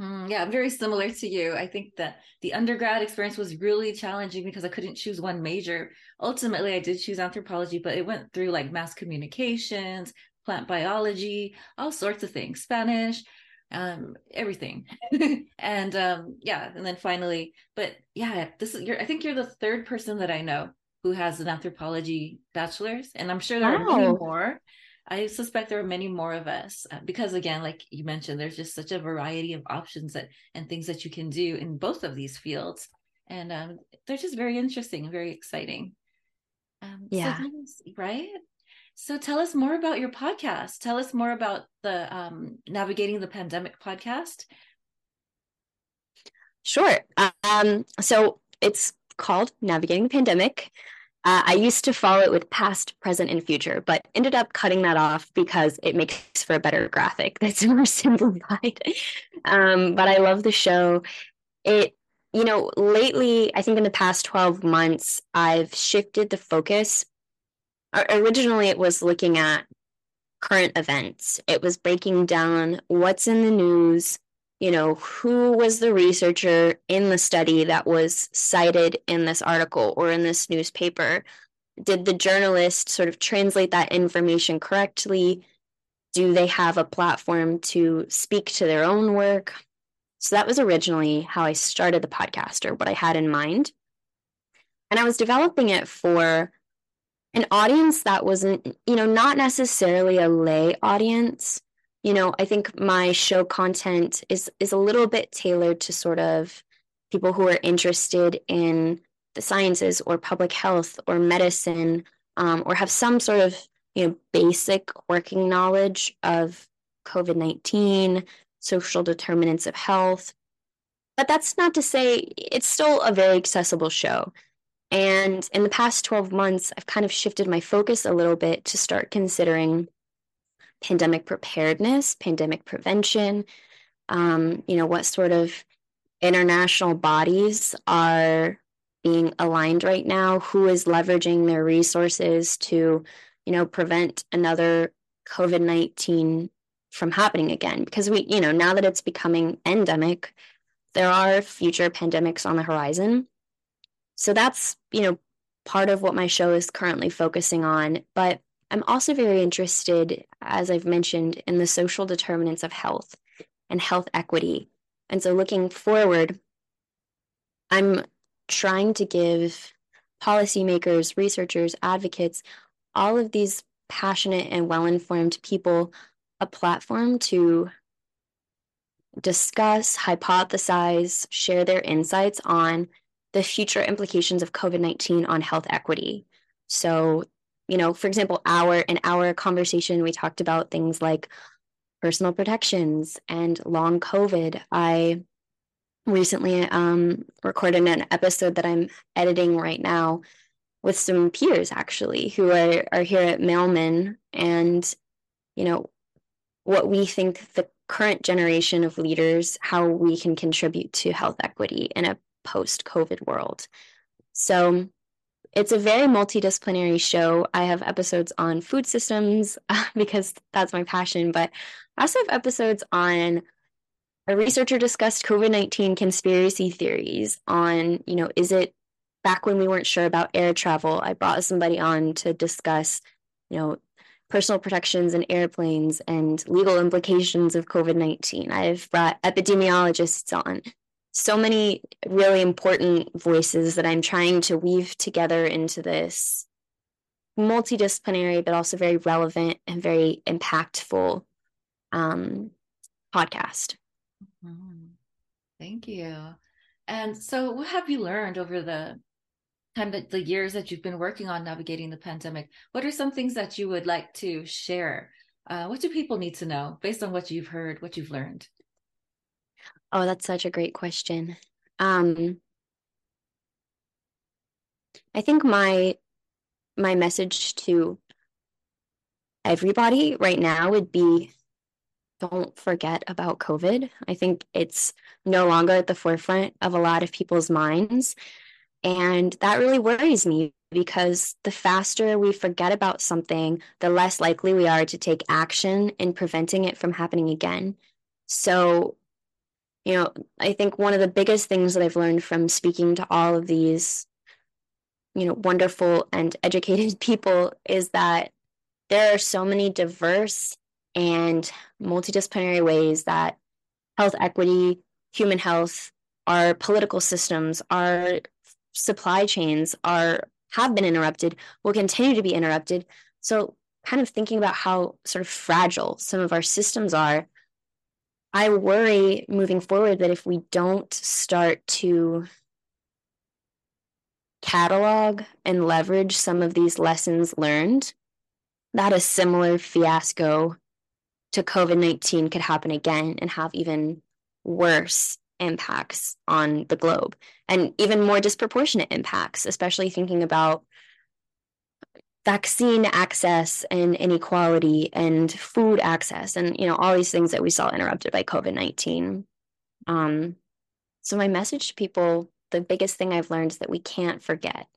Mm, 0.02 0.30
yeah, 0.30 0.42
I'm 0.42 0.52
very 0.52 0.70
similar 0.70 1.10
to 1.10 1.28
you. 1.28 1.54
I 1.54 1.68
think 1.68 1.96
that 1.98 2.18
the 2.42 2.54
undergrad 2.54 3.02
experience 3.02 3.38
was 3.38 3.62
really 3.62 3.94
challenging 3.94 4.44
because 4.44 4.66
I 4.66 4.70
couldn't 4.70 4.96
choose 4.96 5.22
one 5.22 5.42
major. 5.42 5.92
Ultimately, 6.20 6.74
I 6.74 6.80
did 6.80 7.00
choose 7.00 7.20
anthropology, 7.20 7.80
but 7.80 7.98
it 7.98 8.06
went 8.06 8.34
through 8.34 8.50
like 8.50 8.72
mass 8.72 8.94
communications, 8.94 10.12
plant 10.46 10.68
biology, 10.68 11.56
all 11.78 11.92
sorts 11.92 12.24
of 12.24 12.32
things, 12.32 12.62
Spanish, 12.64 13.24
um, 13.72 14.16
everything. 14.34 14.86
and 15.60 15.96
um, 15.96 16.38
yeah, 16.42 16.72
and 16.76 16.86
then 16.86 16.96
finally, 16.96 17.54
but 17.76 17.92
yeah, 18.16 18.50
this 18.60 18.74
is 18.74 18.82
you're 18.82 19.00
I 19.00 19.06
think 19.06 19.24
you're 19.24 19.36
the 19.36 19.46
third 19.46 19.86
person 19.86 20.18
that 20.20 20.32
I 20.32 20.42
know 20.42 20.70
who 21.04 21.12
has 21.12 21.40
an 21.40 21.48
anthropology 21.48 22.40
bachelor's, 22.54 23.12
and 23.14 23.30
I'm 23.30 23.40
sure 23.40 23.60
there 23.60 23.78
wow. 23.78 23.94
are 23.94 23.98
many 23.98 24.08
more. 24.14 24.60
I 25.08 25.28
suspect 25.28 25.70
there 25.70 25.80
are 25.80 25.84
many 25.84 26.08
more 26.08 26.34
of 26.34 26.48
us 26.48 26.88
uh, 26.90 27.00
because 27.04 27.34
again, 27.34 27.62
like 27.62 27.84
you 27.90 28.06
mentioned, 28.06 28.40
there's 28.40 28.56
just 28.56 28.74
such 28.74 28.92
a 28.92 29.00
variety 29.00 29.54
of 29.54 29.64
options 29.68 30.14
that 30.14 30.30
and 30.56 30.70
things 30.70 30.88
that 30.88 31.04
you 31.04 31.12
can 31.12 31.30
do 31.30 31.56
in 31.56 31.78
both 31.78 32.04
of 32.04 32.16
these 32.16 32.38
fields, 32.38 32.88
and 33.28 33.52
um, 33.52 33.80
they're 34.08 34.18
just 34.18 34.38
very 34.38 34.58
interesting 34.58 35.04
and 35.04 35.12
very 35.12 35.32
exciting. 35.32 35.94
Um, 36.82 37.08
yeah, 37.10 37.38
so 37.38 37.50
right. 37.98 38.30
So 38.96 39.18
tell 39.18 39.40
us 39.40 39.56
more 39.56 39.76
about 39.76 40.00
your 40.00 40.12
podcast. 40.12 40.80
Tell 40.80 40.98
us 40.98 41.14
more 41.14 41.32
about 41.32 41.64
the 41.82 42.16
um, 42.16 42.60
Navigating 42.70 43.20
the 43.20 43.28
Pandemic 43.28 43.80
podcast. 43.80 44.46
Sure. 46.62 47.00
Um, 47.44 47.86
so 48.00 48.40
it's 48.62 48.94
called 49.18 49.52
Navigating 49.62 50.04
the 50.04 50.10
Pandemic. 50.10 50.72
Uh, 51.26 51.42
I 51.46 51.54
used 51.54 51.86
to 51.86 51.94
follow 51.94 52.22
it 52.22 52.32
with 52.32 52.50
past, 52.50 53.00
present, 53.00 53.30
and 53.30 53.44
future, 53.44 53.82
but 53.86 54.08
ended 54.14 54.36
up 54.36 54.54
cutting 54.54 54.82
that 54.82 54.98
off 54.98 55.34
because 55.34 55.80
it 55.82 55.96
makes 55.96 56.44
for 56.44 56.54
a 56.56 56.60
better 56.60 56.90
graphic 56.90 57.40
that's 57.40 57.64
more 57.66 57.86
simplified. 57.86 58.82
um, 59.46 59.96
but 59.96 60.08
I 60.08 60.18
love 60.18 60.44
the 60.44 60.52
show. 60.52 61.04
It, 61.64 61.96
you 62.34 62.44
know, 62.44 62.72
lately, 62.76 63.56
I 63.56 63.62
think 63.62 63.78
in 63.78 63.84
the 63.84 63.90
past 63.90 64.26
12 64.26 64.64
months, 64.64 65.22
I've 65.34 65.74
shifted 65.74 66.30
the 66.30 66.38
focus 66.38 67.06
originally 68.10 68.68
it 68.68 68.78
was 68.78 69.02
looking 69.02 69.38
at 69.38 69.66
current 70.42 70.78
events. 70.78 71.40
It 71.48 71.62
was 71.62 71.78
breaking 71.78 72.26
down 72.26 72.82
what's 72.88 73.28
in 73.28 73.44
the 73.44 73.52
news, 73.52 74.20
you 74.64 74.72
know, 74.72 74.96
who 74.96 75.52
was 75.52 75.80
the 75.80 75.94
researcher 75.94 76.76
in 76.88 77.10
the 77.10 77.18
study 77.18 77.66
that 77.66 77.86
was 77.86 78.30
cited 78.32 78.98
in 79.08 79.26
this 79.26 79.42
article 79.42 79.94
or 79.98 80.10
in 80.10 80.24
this 80.24 80.50
newspaper? 80.50 81.26
Did 81.84 82.06
the 82.06 82.14
journalist 82.14 82.88
sort 82.88 83.10
of 83.10 83.20
translate 83.20 83.72
that 83.72 83.92
information 83.92 84.62
correctly? 84.62 85.46
Do 86.14 86.34
they 86.34 86.48
have 86.48 86.78
a 86.78 86.86
platform 86.86 87.60
to 87.60 88.06
speak 88.08 88.46
to 88.52 88.66
their 88.66 88.86
own 88.86 89.16
work? 89.16 89.54
So 90.20 90.38
that 90.38 90.48
was 90.48 90.60
originally 90.60 91.24
how 91.24 91.44
I 91.44 91.52
started 91.52 92.02
the 92.02 92.08
podcast 92.08 92.66
or 92.66 92.74
what 92.74 92.88
I 92.88 92.94
had 92.94 93.18
in 93.18 93.28
mind. 93.28 93.74
And 94.90 94.98
I 94.98 95.04
was 95.04 95.18
developing 95.18 95.68
it 95.68 95.90
for 95.90 96.54
an 97.34 97.48
audience 97.52 98.04
that 98.04 98.26
wasn't, 98.26 98.78
you 98.88 98.96
know, 98.96 99.08
not 99.08 99.36
necessarily 99.36 100.20
a 100.20 100.30
lay 100.30 100.78
audience. 100.82 101.60
You 102.04 102.14
know, 102.14 102.34
I 102.38 102.46
think 102.46 102.80
my 102.80 103.14
show 103.14 103.46
content 103.46 104.24
is 104.30 104.52
is 104.60 104.74
a 104.74 104.78
little 104.78 105.08
bit 105.08 105.32
tailored 105.32 105.80
to 105.82 105.94
sort 105.94 106.20
of 106.20 106.64
people 107.12 107.32
who 107.34 107.48
are 107.48 107.60
interested 107.64 108.42
in 108.48 109.00
the 109.36 109.42
sciences 109.42 110.02
or 110.02 110.18
public 110.18 110.52
health 110.52 111.00
or 111.08 111.18
medicine 111.18 112.04
um, 112.38 112.64
or 112.66 112.76
have 112.76 112.92
some 112.92 113.20
sort 113.20 113.40
of 113.40 113.56
you 113.96 114.08
know 114.08 114.18
basic 114.34 114.92
working 115.08 115.48
knowledge 115.48 116.16
of 116.24 116.68
COVID 117.06 117.38
nineteen, 117.38 118.26
social 118.60 119.04
determinants 119.04 119.66
of 119.66 119.76
health. 119.76 120.34
But 121.16 121.28
that's 121.28 121.58
not 121.58 121.74
to 121.76 121.82
say 121.82 122.16
it's 122.38 122.68
still 122.68 123.00
a 123.02 123.14
very 123.14 123.38
accessible 123.38 123.90
show. 123.90 124.34
And 124.92 125.48
in 125.54 125.64
the 125.64 125.70
past 125.70 126.06
12 126.06 126.32
months, 126.32 126.72
I've 126.78 126.86
kind 126.86 127.04
of 127.04 127.12
shifted 127.12 127.48
my 127.48 127.60
focus 127.60 128.06
a 128.06 128.14
little 128.14 128.36
bit 128.36 128.64
to 128.66 128.78
start 128.78 129.10
considering 129.10 129.88
pandemic 130.84 131.26
preparedness, 131.26 132.16
pandemic 132.16 132.66
prevention, 132.66 133.46
um, 134.10 134.64
you 134.68 134.76
know, 134.76 134.86
what 134.86 135.06
sort 135.06 135.32
of 135.32 135.64
international 136.22 136.94
bodies 136.94 137.74
are 137.88 138.60
being 139.04 139.34
aligned 139.40 139.84
right 139.84 140.06
now, 140.06 140.40
who 140.40 140.68
is 140.68 140.86
leveraging 140.86 141.48
their 141.48 141.64
resources 141.64 142.58
to, 142.58 143.04
you 143.46 143.52
know, 143.52 143.66
prevent 143.66 144.24
another 144.32 144.94
COVID 145.28 145.62
19 145.62 146.50
from 146.92 147.12
happening 147.12 147.52
again. 147.52 147.84
Because 147.84 148.10
we, 148.10 148.26
you 148.30 148.40
know, 148.40 148.52
now 148.52 148.74
that 148.74 148.86
it's 148.86 149.02
becoming 149.02 149.58
endemic, 149.66 150.34
there 150.94 151.10
are 151.10 151.42
future 151.42 151.90
pandemics 151.90 152.46
on 152.46 152.56
the 152.56 152.64
horizon. 152.64 153.28
So 154.16 154.34
that's, 154.34 154.78
you 154.92 155.02
know, 155.02 155.18
part 155.66 155.90
of 155.90 156.02
what 156.02 156.16
my 156.16 156.28
show 156.28 156.54
is 156.54 156.70
currently 156.70 157.10
focusing 157.10 157.66
on. 157.66 158.04
But 158.14 158.42
I'm 158.74 158.84
also 158.88 159.14
very 159.14 159.44
interested, 159.44 160.26
as 160.42 160.72
I've 160.72 160.84
mentioned, 160.84 161.44
in 161.46 161.60
the 161.60 161.68
social 161.68 162.08
determinants 162.08 162.64
of 162.64 162.74
health 162.74 163.14
and 163.70 163.80
health 163.80 164.10
equity. 164.16 164.68
And 165.12 165.22
so 165.22 165.32
looking 165.36 165.70
forward, 165.70 166.40
I'm 167.70 168.04
trying 168.48 168.96
to 168.96 169.06
give 169.06 169.72
policymakers, 170.24 171.16
researchers, 171.16 171.76
advocates, 171.84 172.42
all 172.96 173.20
of 173.20 173.32
these 173.32 173.64
passionate 173.90 174.48
and 174.50 174.68
well 174.68 174.86
informed 174.86 175.38
people 175.44 175.94
a 176.40 176.48
platform 176.48 177.20
to 177.20 177.70
discuss, 179.22 179.96
hypothesize, 179.96 181.28
share 181.30 181.64
their 181.64 181.82
insights 181.82 182.42
on 182.44 182.88
the 183.34 183.44
future 183.44 183.84
implications 183.84 184.42
of 184.42 184.52
COVID 184.52 184.80
19 184.80 185.28
on 185.28 185.42
health 185.42 185.68
equity. 185.70 186.26
So, 186.68 187.26
you 187.68 187.78
know, 187.78 187.94
for 187.94 188.08
example, 188.08 188.42
our 188.46 188.80
in 188.80 189.00
our 189.04 189.34
conversation, 189.34 190.04
we 190.04 190.12
talked 190.12 190.42
about 190.42 190.72
things 190.72 191.02
like 191.02 191.30
personal 192.02 192.34
protections 192.34 193.20
and 193.30 193.60
long 193.66 194.00
COVID. 194.00 194.62
I 194.72 195.24
recently 196.06 196.64
um, 196.64 197.24
recorded 197.44 197.88
an 197.88 198.06
episode 198.12 198.56
that 198.56 198.66
I'm 198.66 198.90
editing 199.16 199.56
right 199.56 199.82
now 199.82 200.22
with 200.82 201.00
some 201.00 201.32
peers 201.32 201.72
actually 201.72 202.30
who 202.30 202.52
are, 202.52 202.86
are 202.92 203.04
here 203.04 203.22
at 203.22 203.40
Mailman 203.40 204.18
and 204.34 204.94
you 205.56 205.64
know 205.64 205.90
what 206.66 206.90
we 206.90 207.06
think 207.06 207.54
the 207.54 207.70
current 207.88 208.22
generation 208.22 208.84
of 208.84 208.98
leaders 208.98 209.58
how 209.62 209.88
we 209.88 210.18
can 210.18 210.36
contribute 210.36 210.92
to 210.92 211.14
health 211.14 211.38
equity 211.42 211.90
in 211.96 212.06
a 212.06 212.18
post 212.44 212.84
COVID 212.84 213.26
world. 213.26 213.68
So 214.34 214.90
it's 215.56 215.72
a 215.72 215.78
very 215.78 216.08
multidisciplinary 216.08 217.00
show. 217.00 217.48
I 217.54 217.64
have 217.66 217.82
episodes 217.82 218.34
on 218.38 218.62
food 218.62 218.86
systems 218.86 219.58
because 219.96 220.34
that's 220.52 220.74
my 220.74 220.84
passion, 220.84 221.32
but 221.32 221.52
I 221.98 222.04
also 222.04 222.20
have 222.20 222.36
episodes 222.36 222.84
on 222.92 223.44
a 224.28 224.38
researcher 224.38 224.78
discussed 224.78 225.26
COVID 225.26 225.52
19 225.52 225.96
conspiracy 225.96 226.70
theories 226.70 227.40
on, 227.48 228.04
you 228.08 228.16
know, 228.16 228.30
is 228.36 228.52
it 228.52 228.74
back 229.24 229.46
when 229.46 229.58
we 229.58 229.68
weren't 229.68 229.88
sure 229.88 230.06
about 230.06 230.32
air 230.34 230.54
travel? 230.54 231.00
I 231.02 231.14
brought 231.14 231.44
somebody 231.44 231.80
on 231.80 232.14
to 232.16 232.34
discuss, 232.34 233.02
you 233.50 233.58
know, 233.58 233.78
personal 234.30 234.60
protections 234.60 235.14
in 235.14 235.26
airplanes 235.30 236.00
and 236.08 236.44
legal 236.48 236.80
implications 236.80 237.56
of 237.56 237.68
COVID 237.68 237.96
19. 237.96 238.52
I've 238.52 238.90
brought 238.90 239.22
epidemiologists 239.22 240.34
on 240.34 240.62
so 241.14 241.38
many 241.38 241.82
really 242.08 242.42
important 242.42 243.10
voices 243.22 243.76
that 243.76 243.86
I'm 243.86 244.02
trying 244.02 244.42
to 244.42 244.58
weave 244.58 244.98
together 244.98 245.46
into 245.46 245.82
this 245.82 246.48
multidisciplinary, 247.40 248.44
but 248.44 248.56
also 248.56 248.78
very 248.78 248.98
relevant 248.98 249.58
and 249.68 249.82
very 249.82 250.24
impactful 250.26 251.24
um, 251.92 252.50
podcast. 253.14 253.76
Mm-hmm. 254.46 254.88
Thank 255.60 255.88
you. 255.88 256.16
And 256.88 257.16
so, 257.16 257.52
what 257.52 257.68
have 257.68 257.90
you 257.90 258.00
learned 258.00 258.40
over 258.40 258.62
the 258.62 259.00
time 259.76 259.92
that 259.92 260.10
the 260.10 260.22
years 260.22 260.54
that 260.54 260.72
you've 260.72 260.84
been 260.84 261.00
working 261.00 261.30
on 261.30 261.44
navigating 261.44 261.92
the 261.92 261.98
pandemic? 261.98 262.50
What 262.72 262.86
are 262.86 262.92
some 262.92 263.12
things 263.12 263.36
that 263.36 263.58
you 263.60 263.70
would 263.70 263.86
like 263.86 264.14
to 264.16 264.46
share? 264.46 265.12
Uh, 265.48 265.68
what 265.68 265.80
do 265.80 265.90
people 265.90 266.18
need 266.18 266.36
to 266.36 266.46
know 266.48 266.80
based 266.82 267.04
on 267.04 267.12
what 267.12 267.30
you've 267.30 267.48
heard, 267.48 267.82
what 267.82 267.98
you've 267.98 268.12
learned? 268.12 268.48
Oh, 269.92 270.06
that's 270.06 270.26
such 270.26 270.46
a 270.46 270.50
great 270.50 270.74
question. 270.74 271.38
Um, 271.80 272.40
I 275.14 275.22
think 275.22 275.44
my 275.44 275.98
my 276.76 276.96
message 276.96 277.54
to 277.56 278.00
everybody 279.46 280.16
right 280.16 280.40
now 280.40 280.72
would 280.72 280.92
be 280.92 281.32
don't 282.20 282.58
forget 282.58 283.04
about 283.08 283.40
COVID. 283.40 283.90
I 284.08 284.14
think 284.14 284.46
it's 284.54 284.94
no 285.26 285.48
longer 285.48 285.74
at 285.74 285.88
the 285.88 285.96
forefront 285.96 286.56
of 286.62 286.74
a 286.74 286.80
lot 286.80 287.04
of 287.04 287.12
people's 287.12 287.50
minds. 287.50 288.16
And 288.84 289.36
that 289.42 289.60
really 289.60 289.80
worries 289.80 290.26
me 290.26 290.54
because 290.72 291.36
the 291.44 291.52
faster 291.52 292.18
we 292.18 292.34
forget 292.34 292.72
about 292.72 293.02
something, 293.02 293.62
the 293.80 293.90
less 293.90 294.20
likely 294.22 294.54
we 294.54 294.68
are 294.68 294.86
to 294.86 294.98
take 294.98 295.24
action 295.30 295.90
in 296.00 296.14
preventing 296.14 296.66
it 296.66 296.78
from 296.78 296.94
happening 296.94 297.30
again. 297.30 297.76
So, 298.28 298.96
you 299.86 299.96
know, 299.96 300.14
I 300.40 300.54
think 300.54 300.80
one 300.80 300.94
of 300.94 301.00
the 301.00 301.08
biggest 301.08 301.48
things 301.48 301.74
that 301.74 301.84
I've 301.84 301.96
learned 301.96 302.24
from 302.24 302.48
speaking 302.48 302.96
to 302.96 303.08
all 303.10 303.36
of 303.36 303.48
these, 303.48 304.06
you 305.16 305.26
know, 305.26 305.34
wonderful 305.34 306.08
and 306.12 306.36
educated 306.44 307.00
people 307.00 307.54
is 307.68 307.90
that 307.90 308.32
there 308.90 309.14
are 309.14 309.18
so 309.18 309.44
many 309.44 309.70
diverse 309.70 310.56
and 310.96 311.52
multidisciplinary 311.82 312.64
ways 312.64 313.04
that 313.04 313.38
health 313.98 314.16
equity, 314.20 314.80
human 315.14 315.40
health, 315.40 315.92
our 316.28 316.54
political 316.54 317.02
systems, 317.02 317.62
our 317.70 318.22
supply 318.74 319.26
chains 319.26 319.76
are 319.84 320.28
have 320.52 320.76
been 320.76 320.86
interrupted, 320.86 321.36
will 321.64 321.74
continue 321.74 322.16
to 322.16 322.22
be 322.22 322.34
interrupted. 322.34 322.86
So 323.22 323.56
kind 323.86 324.02
of 324.02 324.10
thinking 324.10 324.38
about 324.38 324.54
how 324.54 324.96
sort 325.04 325.22
of 325.22 325.28
fragile 325.28 325.98
some 325.98 326.20
of 326.20 326.32
our 326.32 326.44
systems 326.44 326.94
are, 326.94 327.28
I 328.34 328.50
worry 328.50 329.26
moving 329.30 329.62
forward 329.62 330.00
that 330.00 330.10
if 330.10 330.26
we 330.26 330.40
don't 330.52 330.92
start 330.94 331.66
to 331.68 332.26
catalog 334.42 335.22
and 335.46 335.66
leverage 335.66 336.16
some 336.16 336.42
of 336.42 336.54
these 336.54 336.80
lessons 336.80 337.34
learned, 337.38 337.94
that 338.74 338.92
a 338.92 339.00
similar 339.00 339.58
fiasco 339.58 340.58
to 341.34 341.44
COVID 341.44 341.78
19 341.78 342.30
could 342.30 342.42
happen 342.42 342.72
again 342.72 343.16
and 343.20 343.30
have 343.30 343.52
even 343.54 344.02
worse 344.44 345.18
impacts 345.40 346.16
on 346.28 346.66
the 346.70 346.76
globe 346.76 347.16
and 347.48 347.74
even 347.78 348.02
more 348.02 348.20
disproportionate 348.20 348.92
impacts, 348.92 349.46
especially 349.46 349.90
thinking 349.90 350.24
about 350.24 350.64
vaccine 352.26 352.86
access 352.86 353.66
and 353.70 353.96
inequality 353.96 354.90
and 354.94 355.32
food 355.32 355.80
access 355.82 356.36
and 356.36 356.58
you 356.60 356.66
know 356.66 356.76
all 356.76 356.96
these 356.96 357.12
things 357.12 357.32
that 357.32 357.42
we 357.42 357.50
saw 357.50 357.70
interrupted 357.70 358.12
by 358.12 358.24
covid-19 358.24 359.26
um, 359.88 360.36
so 361.02 361.18
my 361.18 361.28
message 361.28 361.70
to 361.70 361.74
people 361.74 362.30
the 362.54 362.62
biggest 362.62 362.96
thing 362.96 363.12
i've 363.12 363.30
learned 363.30 363.52
is 363.52 363.58
that 363.58 363.70
we 363.70 363.80
can't 363.80 364.24
forget. 364.24 364.68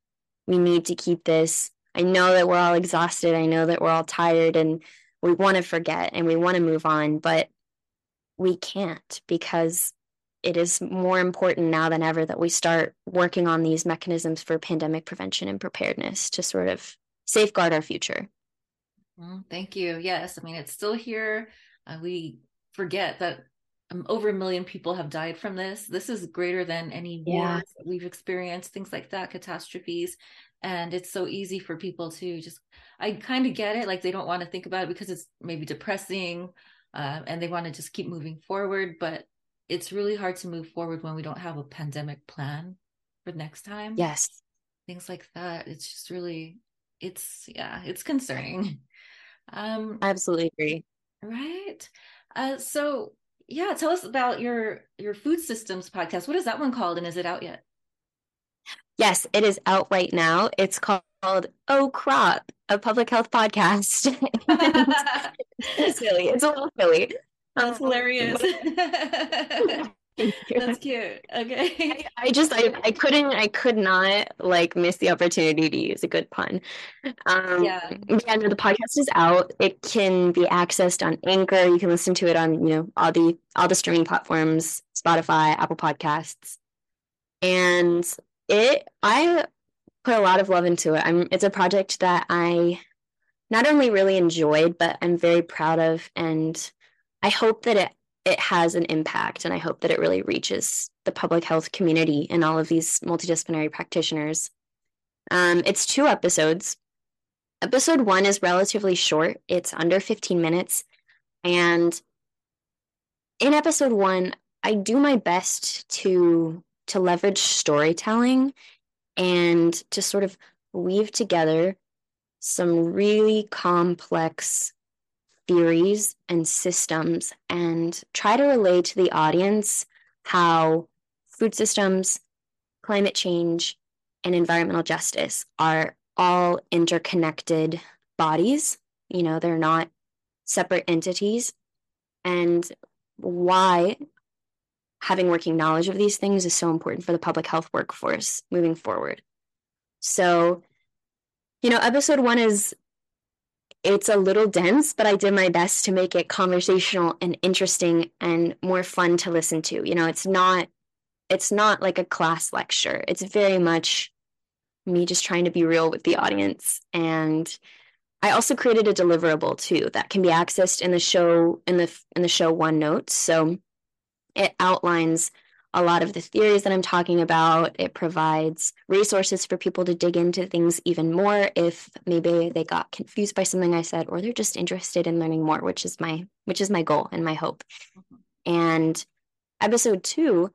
We 0.46 0.58
need 0.58 0.86
to 0.86 0.94
keep 0.94 1.24
this. 1.24 1.70
I 1.94 2.02
know 2.02 2.32
that 2.32 2.48
we're 2.48 2.58
all 2.58 2.74
exhausted. 2.74 3.34
I 3.34 3.46
know 3.46 3.66
that 3.66 3.80
we're 3.80 3.90
all 3.90 4.04
tired 4.04 4.56
and 4.56 4.82
we 5.22 5.32
want 5.32 5.56
to 5.56 5.62
forget 5.62 6.10
and 6.12 6.26
we 6.26 6.36
want 6.36 6.56
to 6.56 6.62
move 6.62 6.86
on, 6.86 7.18
but 7.18 7.48
we 8.38 8.56
can't 8.56 9.20
because 9.26 9.92
it 10.42 10.56
is 10.56 10.80
more 10.80 11.18
important 11.18 11.68
now 11.68 11.88
than 11.88 12.02
ever 12.02 12.24
that 12.24 12.38
we 12.38 12.48
start 12.48 12.94
working 13.06 13.48
on 13.48 13.62
these 13.62 13.86
mechanisms 13.86 14.42
for 14.42 14.58
pandemic 14.58 15.04
prevention 15.04 15.48
and 15.48 15.60
preparedness 15.60 16.30
to 16.30 16.42
sort 16.42 16.68
of 16.68 16.96
safeguard 17.26 17.72
our 17.72 17.82
future. 17.82 18.28
Well, 19.16 19.44
thank 19.50 19.76
you. 19.76 19.98
Yes, 19.98 20.38
I 20.38 20.44
mean, 20.44 20.56
it's 20.56 20.72
still 20.72 20.94
here. 20.94 21.48
Uh, 21.86 21.98
we 22.02 22.38
forget 22.72 23.18
that 23.20 23.44
um, 23.90 24.04
over 24.08 24.28
a 24.28 24.34
million 24.34 24.64
people 24.64 24.94
have 24.94 25.08
died 25.08 25.38
from 25.38 25.56
this. 25.56 25.86
This 25.86 26.08
is 26.08 26.26
greater 26.26 26.64
than 26.64 26.92
any 26.92 27.22
yeah. 27.26 27.54
wars 27.54 27.72
that 27.76 27.86
we've 27.86 28.04
experienced, 28.04 28.72
things 28.72 28.92
like 28.92 29.10
that, 29.10 29.30
catastrophes 29.30 30.16
and 30.62 30.94
it's 30.94 31.10
so 31.10 31.26
easy 31.26 31.58
for 31.58 31.76
people 31.76 32.10
to 32.10 32.40
just 32.40 32.60
i 32.98 33.12
kind 33.12 33.46
of 33.46 33.54
get 33.54 33.76
it 33.76 33.86
like 33.86 34.02
they 34.02 34.10
don't 34.10 34.26
want 34.26 34.42
to 34.42 34.48
think 34.48 34.66
about 34.66 34.84
it 34.84 34.88
because 34.88 35.10
it's 35.10 35.26
maybe 35.40 35.64
depressing 35.64 36.48
uh, 36.94 37.20
and 37.26 37.42
they 37.42 37.48
want 37.48 37.66
to 37.66 37.72
just 37.72 37.92
keep 37.92 38.08
moving 38.08 38.40
forward 38.46 38.96
but 38.98 39.24
it's 39.68 39.92
really 39.92 40.16
hard 40.16 40.36
to 40.36 40.48
move 40.48 40.68
forward 40.68 41.02
when 41.02 41.14
we 41.14 41.22
don't 41.22 41.38
have 41.38 41.58
a 41.58 41.64
pandemic 41.64 42.26
plan 42.26 42.76
for 43.24 43.32
next 43.32 43.62
time 43.62 43.94
yes 43.96 44.28
things 44.86 45.08
like 45.08 45.28
that 45.34 45.68
it's 45.68 45.88
just 45.88 46.10
really 46.10 46.58
it's 47.00 47.48
yeah 47.54 47.82
it's 47.84 48.02
concerning 48.02 48.80
um 49.52 49.98
i 50.02 50.10
absolutely 50.10 50.50
agree 50.58 50.84
right 51.22 51.88
uh 52.34 52.58
so 52.58 53.12
yeah 53.48 53.74
tell 53.74 53.90
us 53.90 54.04
about 54.04 54.40
your 54.40 54.82
your 54.98 55.14
food 55.14 55.40
systems 55.40 55.90
podcast 55.90 56.26
what 56.26 56.36
is 56.36 56.44
that 56.44 56.58
one 56.58 56.72
called 56.72 56.98
and 56.98 57.06
is 57.06 57.16
it 57.16 57.26
out 57.26 57.42
yet 57.42 57.62
Yes, 58.98 59.26
it 59.32 59.44
is 59.44 59.60
out 59.66 59.88
right 59.90 60.10
now. 60.12 60.48
It's 60.56 60.78
called 60.78 61.02
Oh 61.68 61.90
Crop, 61.92 62.50
a 62.68 62.78
public 62.78 63.10
health 63.10 63.30
podcast. 63.30 64.16
it's 65.78 65.98
silly. 65.98 66.28
It's 66.28 66.42
a 66.42 66.48
little 66.48 66.70
silly. 66.78 67.14
That's 67.54 67.80
um, 67.80 67.86
hilarious. 67.86 68.42
That's 70.16 70.78
cute. 70.78 71.26
Okay. 71.34 72.06
I, 72.16 72.26
I, 72.26 72.30
just 72.30 72.52
I, 72.52 72.72
I 72.84 72.90
couldn't 72.90 73.26
I 73.26 73.48
could 73.48 73.76
not 73.76 74.32
like 74.40 74.74
miss 74.74 74.96
the 74.96 75.10
opportunity 75.10 75.68
to 75.68 75.76
use 75.76 76.02
a 76.02 76.08
good 76.08 76.30
pun. 76.30 76.60
Um 77.26 77.62
yeah. 77.64 77.90
yeah, 78.08 78.36
no, 78.36 78.48
the 78.48 78.56
podcast 78.56 78.96
is 78.96 79.08
out. 79.14 79.52
It 79.60 79.82
can 79.82 80.32
be 80.32 80.42
accessed 80.42 81.04
on 81.04 81.18
Anchor. 81.26 81.66
You 81.66 81.78
can 81.78 81.90
listen 81.90 82.14
to 82.14 82.26
it 82.28 82.36
on, 82.36 82.66
you 82.66 82.74
know, 82.74 82.88
all 82.96 83.12
the 83.12 83.36
all 83.56 83.68
the 83.68 83.74
streaming 83.74 84.04
platforms, 84.04 84.82
Spotify, 84.96 85.56
Apple 85.58 85.76
Podcasts. 85.76 86.56
And 87.42 88.06
it 88.48 88.88
I 89.02 89.44
put 90.04 90.14
a 90.14 90.20
lot 90.20 90.40
of 90.40 90.48
love 90.48 90.64
into 90.64 90.94
it. 90.94 91.02
I'm 91.04 91.28
it's 91.30 91.44
a 91.44 91.50
project 91.50 92.00
that 92.00 92.24
I 92.30 92.80
not 93.50 93.66
only 93.66 93.90
really 93.90 94.16
enjoyed, 94.16 94.78
but 94.78 94.96
I'm 95.02 95.18
very 95.18 95.42
proud 95.42 95.78
of 95.78 96.10
and 96.16 96.72
I 97.22 97.28
hope 97.28 97.64
that 97.64 97.76
it 97.76 97.90
it 98.26 98.40
has 98.40 98.74
an 98.74 98.84
impact 98.86 99.44
and 99.44 99.54
I 99.54 99.58
hope 99.58 99.80
that 99.80 99.92
it 99.92 100.00
really 100.00 100.20
reaches 100.22 100.90
the 101.04 101.12
public 101.12 101.44
health 101.44 101.70
community 101.70 102.26
and 102.28 102.44
all 102.44 102.58
of 102.58 102.66
these 102.66 102.98
multidisciplinary 103.00 103.70
practitioners. 103.70 104.50
Um, 105.30 105.62
it's 105.64 105.86
two 105.86 106.06
episodes. 106.08 106.76
Episode 107.62 108.00
one 108.00 108.26
is 108.26 108.42
relatively 108.42 108.96
short, 108.96 109.40
it's 109.46 109.72
under 109.72 110.00
15 110.00 110.42
minutes. 110.42 110.82
And 111.44 111.98
in 113.38 113.54
episode 113.54 113.92
one, 113.92 114.34
I 114.64 114.74
do 114.74 114.98
my 114.98 115.16
best 115.16 115.88
to 116.00 116.62
to 116.88 117.00
leverage 117.00 117.38
storytelling 117.38 118.52
and 119.16 119.72
to 119.90 120.02
sort 120.02 120.24
of 120.24 120.36
weave 120.72 121.10
together 121.10 121.76
some 122.40 122.92
really 122.92 123.48
complex 123.50 124.72
theories 125.48 126.16
and 126.28 126.46
systems 126.46 127.32
and 127.48 128.02
try 128.12 128.36
to 128.36 128.44
relay 128.44 128.82
to 128.82 128.96
the 128.96 129.10
audience 129.12 129.86
how 130.24 130.88
food 131.28 131.54
systems, 131.54 132.20
climate 132.82 133.14
change, 133.14 133.78
and 134.24 134.34
environmental 134.34 134.82
justice 134.82 135.44
are 135.58 135.94
all 136.16 136.58
interconnected 136.70 137.80
bodies. 138.16 138.78
You 139.08 139.22
know, 139.22 139.38
they're 139.38 139.58
not 139.58 139.88
separate 140.44 140.84
entities. 140.88 141.52
And 142.24 142.66
why 143.18 143.96
having 145.00 145.28
working 145.28 145.56
knowledge 145.56 145.88
of 145.88 145.96
these 145.96 146.16
things 146.16 146.44
is 146.44 146.54
so 146.54 146.70
important 146.70 147.04
for 147.04 147.12
the 147.12 147.18
public 147.18 147.46
health 147.46 147.70
workforce 147.72 148.42
moving 148.50 148.74
forward. 148.74 149.22
So, 150.00 150.62
you 151.62 151.70
know, 151.70 151.78
episode 151.78 152.20
one 152.20 152.38
is 152.38 152.74
it's 153.86 154.08
a 154.08 154.16
little 154.16 154.46
dense, 154.46 154.92
but 154.92 155.06
I 155.06 155.14
did 155.16 155.32
my 155.32 155.48
best 155.48 155.84
to 155.84 155.92
make 155.92 156.14
it 156.14 156.28
conversational 156.28 157.16
and 157.20 157.38
interesting 157.42 158.10
and 158.20 158.56
more 158.62 158.82
fun 158.82 159.16
to 159.18 159.30
listen 159.30 159.62
to. 159.62 159.88
You 159.88 159.94
know, 159.94 160.06
it's 160.06 160.26
not 160.26 160.68
it's 161.28 161.50
not 161.50 161.82
like 161.82 161.98
a 161.98 162.04
class 162.04 162.52
lecture. 162.52 163.04
It's 163.08 163.22
very 163.22 163.58
much 163.58 164.12
me 164.86 165.06
just 165.06 165.24
trying 165.24 165.44
to 165.44 165.50
be 165.50 165.64
real 165.64 165.90
with 165.90 166.04
the 166.04 166.16
audience 166.16 166.80
and 166.92 167.58
I 168.22 168.30
also 168.30 168.56
created 168.56 168.88
a 168.88 168.94
deliverable 168.94 169.56
too 169.56 169.90
that 169.92 170.10
can 170.10 170.22
be 170.22 170.28
accessed 170.28 170.80
in 170.80 170.90
the 170.90 170.98
show 170.98 171.60
in 171.66 171.76
the 171.76 171.90
in 172.16 172.22
the 172.22 172.28
show 172.28 172.54
OneNote. 172.54 173.10
So 173.10 173.58
it 174.34 174.54
outlines 174.58 175.30
a 175.74 175.82
lot 175.82 176.02
of 176.02 176.12
the 176.12 176.20
theories 176.20 176.62
that 176.62 176.72
I'm 176.72 176.82
talking 176.82 177.20
about. 177.20 177.76
It 177.78 177.94
provides 177.94 178.72
resources 178.88 179.44
for 179.44 179.56
people 179.56 179.84
to 179.84 179.94
dig 179.94 180.16
into 180.16 180.46
things 180.46 180.80
even 180.84 181.12
more 181.12 181.50
if 181.54 181.90
maybe 182.06 182.50
they 182.50 182.64
got 182.64 182.90
confused 182.92 183.34
by 183.34 183.42
something 183.42 183.74
I 183.74 183.82
said 183.82 184.06
or 184.08 184.20
they're 184.20 184.32
just 184.32 184.56
interested 184.56 185.06
in 185.06 185.18
learning 185.18 185.42
more, 185.42 185.58
which 185.58 185.84
is 185.84 186.00
my 186.00 186.26
which 186.44 186.60
is 186.60 186.70
my 186.70 186.82
goal 186.82 187.08
and 187.12 187.24
my 187.24 187.34
hope. 187.34 187.62
Mm-hmm. 187.98 188.54
And 188.54 189.06
episode 189.60 190.02
2 190.04 190.50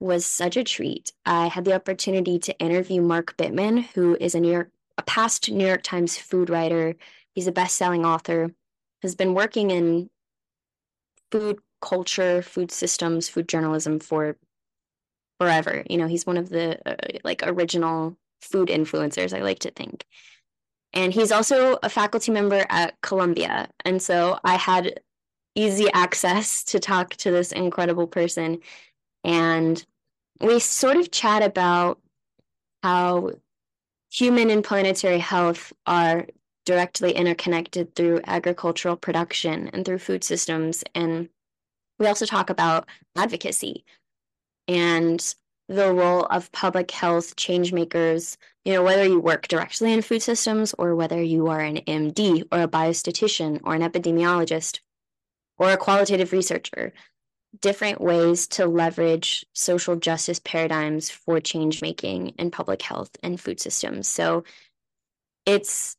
was 0.00 0.26
such 0.26 0.56
a 0.56 0.64
treat. 0.64 1.12
I 1.26 1.48
had 1.48 1.64
the 1.64 1.74
opportunity 1.74 2.38
to 2.40 2.58
interview 2.58 3.02
Mark 3.02 3.36
Bittman, 3.36 3.84
who 3.94 4.16
is 4.20 4.34
a 4.34 4.40
New 4.40 4.52
York 4.52 4.70
a 4.96 5.02
past 5.02 5.50
New 5.50 5.66
York 5.66 5.82
Times 5.82 6.16
food 6.16 6.50
writer. 6.50 6.94
He's 7.34 7.48
a 7.48 7.52
best-selling 7.52 8.04
author, 8.06 8.54
has 9.02 9.14
been 9.16 9.34
working 9.34 9.70
in 9.70 10.08
food 11.32 11.58
culture, 11.80 12.42
food 12.42 12.70
systems, 12.70 13.28
food 13.28 13.48
journalism 13.48 14.00
for 14.00 14.36
forever. 15.40 15.82
You 15.88 15.98
know, 15.98 16.06
he's 16.06 16.26
one 16.26 16.36
of 16.36 16.48
the 16.48 16.78
uh, 16.88 17.18
like 17.24 17.42
original 17.44 18.16
food 18.40 18.68
influencers, 18.68 19.36
I 19.36 19.42
like 19.42 19.60
to 19.60 19.70
think. 19.70 20.04
And 20.92 21.12
he's 21.12 21.32
also 21.32 21.78
a 21.82 21.88
faculty 21.88 22.30
member 22.30 22.64
at 22.68 23.00
Columbia. 23.02 23.68
And 23.84 24.00
so 24.00 24.38
I 24.44 24.54
had 24.54 25.00
easy 25.54 25.88
access 25.92 26.62
to 26.64 26.78
talk 26.78 27.10
to 27.16 27.30
this 27.30 27.52
incredible 27.52 28.06
person. 28.06 28.60
And 29.24 29.84
we 30.40 30.60
sort 30.60 30.96
of 30.96 31.10
chat 31.10 31.42
about 31.42 32.00
how 32.82 33.32
human 34.12 34.50
and 34.50 34.62
planetary 34.62 35.18
health 35.18 35.72
are 35.86 36.26
directly 36.64 37.12
interconnected 37.12 37.94
through 37.94 38.20
agricultural 38.26 38.96
production 38.96 39.68
and 39.72 39.84
through 39.84 39.98
food 39.98 40.22
systems. 40.22 40.84
And 40.94 41.28
we 41.98 42.06
also 42.06 42.26
talk 42.26 42.50
about 42.50 42.88
advocacy 43.16 43.84
and 44.68 45.34
the 45.68 45.92
role 45.92 46.24
of 46.24 46.52
public 46.52 46.90
health 46.90 47.36
change 47.36 47.72
makers, 47.72 48.36
you 48.64 48.72
know, 48.72 48.82
whether 48.82 49.04
you 49.04 49.20
work 49.20 49.48
directly 49.48 49.92
in 49.92 50.02
food 50.02 50.22
systems 50.22 50.74
or 50.78 50.94
whether 50.94 51.22
you 51.22 51.48
are 51.48 51.60
an 51.60 51.76
MD 51.86 52.44
or 52.52 52.62
a 52.62 52.68
biostatistician 52.68 53.60
or 53.64 53.74
an 53.74 53.82
epidemiologist 53.82 54.80
or 55.56 55.70
a 55.70 55.76
qualitative 55.76 56.32
researcher, 56.32 56.92
different 57.60 58.00
ways 58.00 58.46
to 58.48 58.66
leverage 58.66 59.46
social 59.52 59.96
justice 59.96 60.40
paradigms 60.40 61.08
for 61.08 61.40
change 61.40 61.80
making 61.80 62.28
in 62.30 62.50
public 62.50 62.82
health 62.82 63.10
and 63.22 63.40
food 63.40 63.60
systems. 63.60 64.08
So 64.08 64.44
it's 65.46 65.96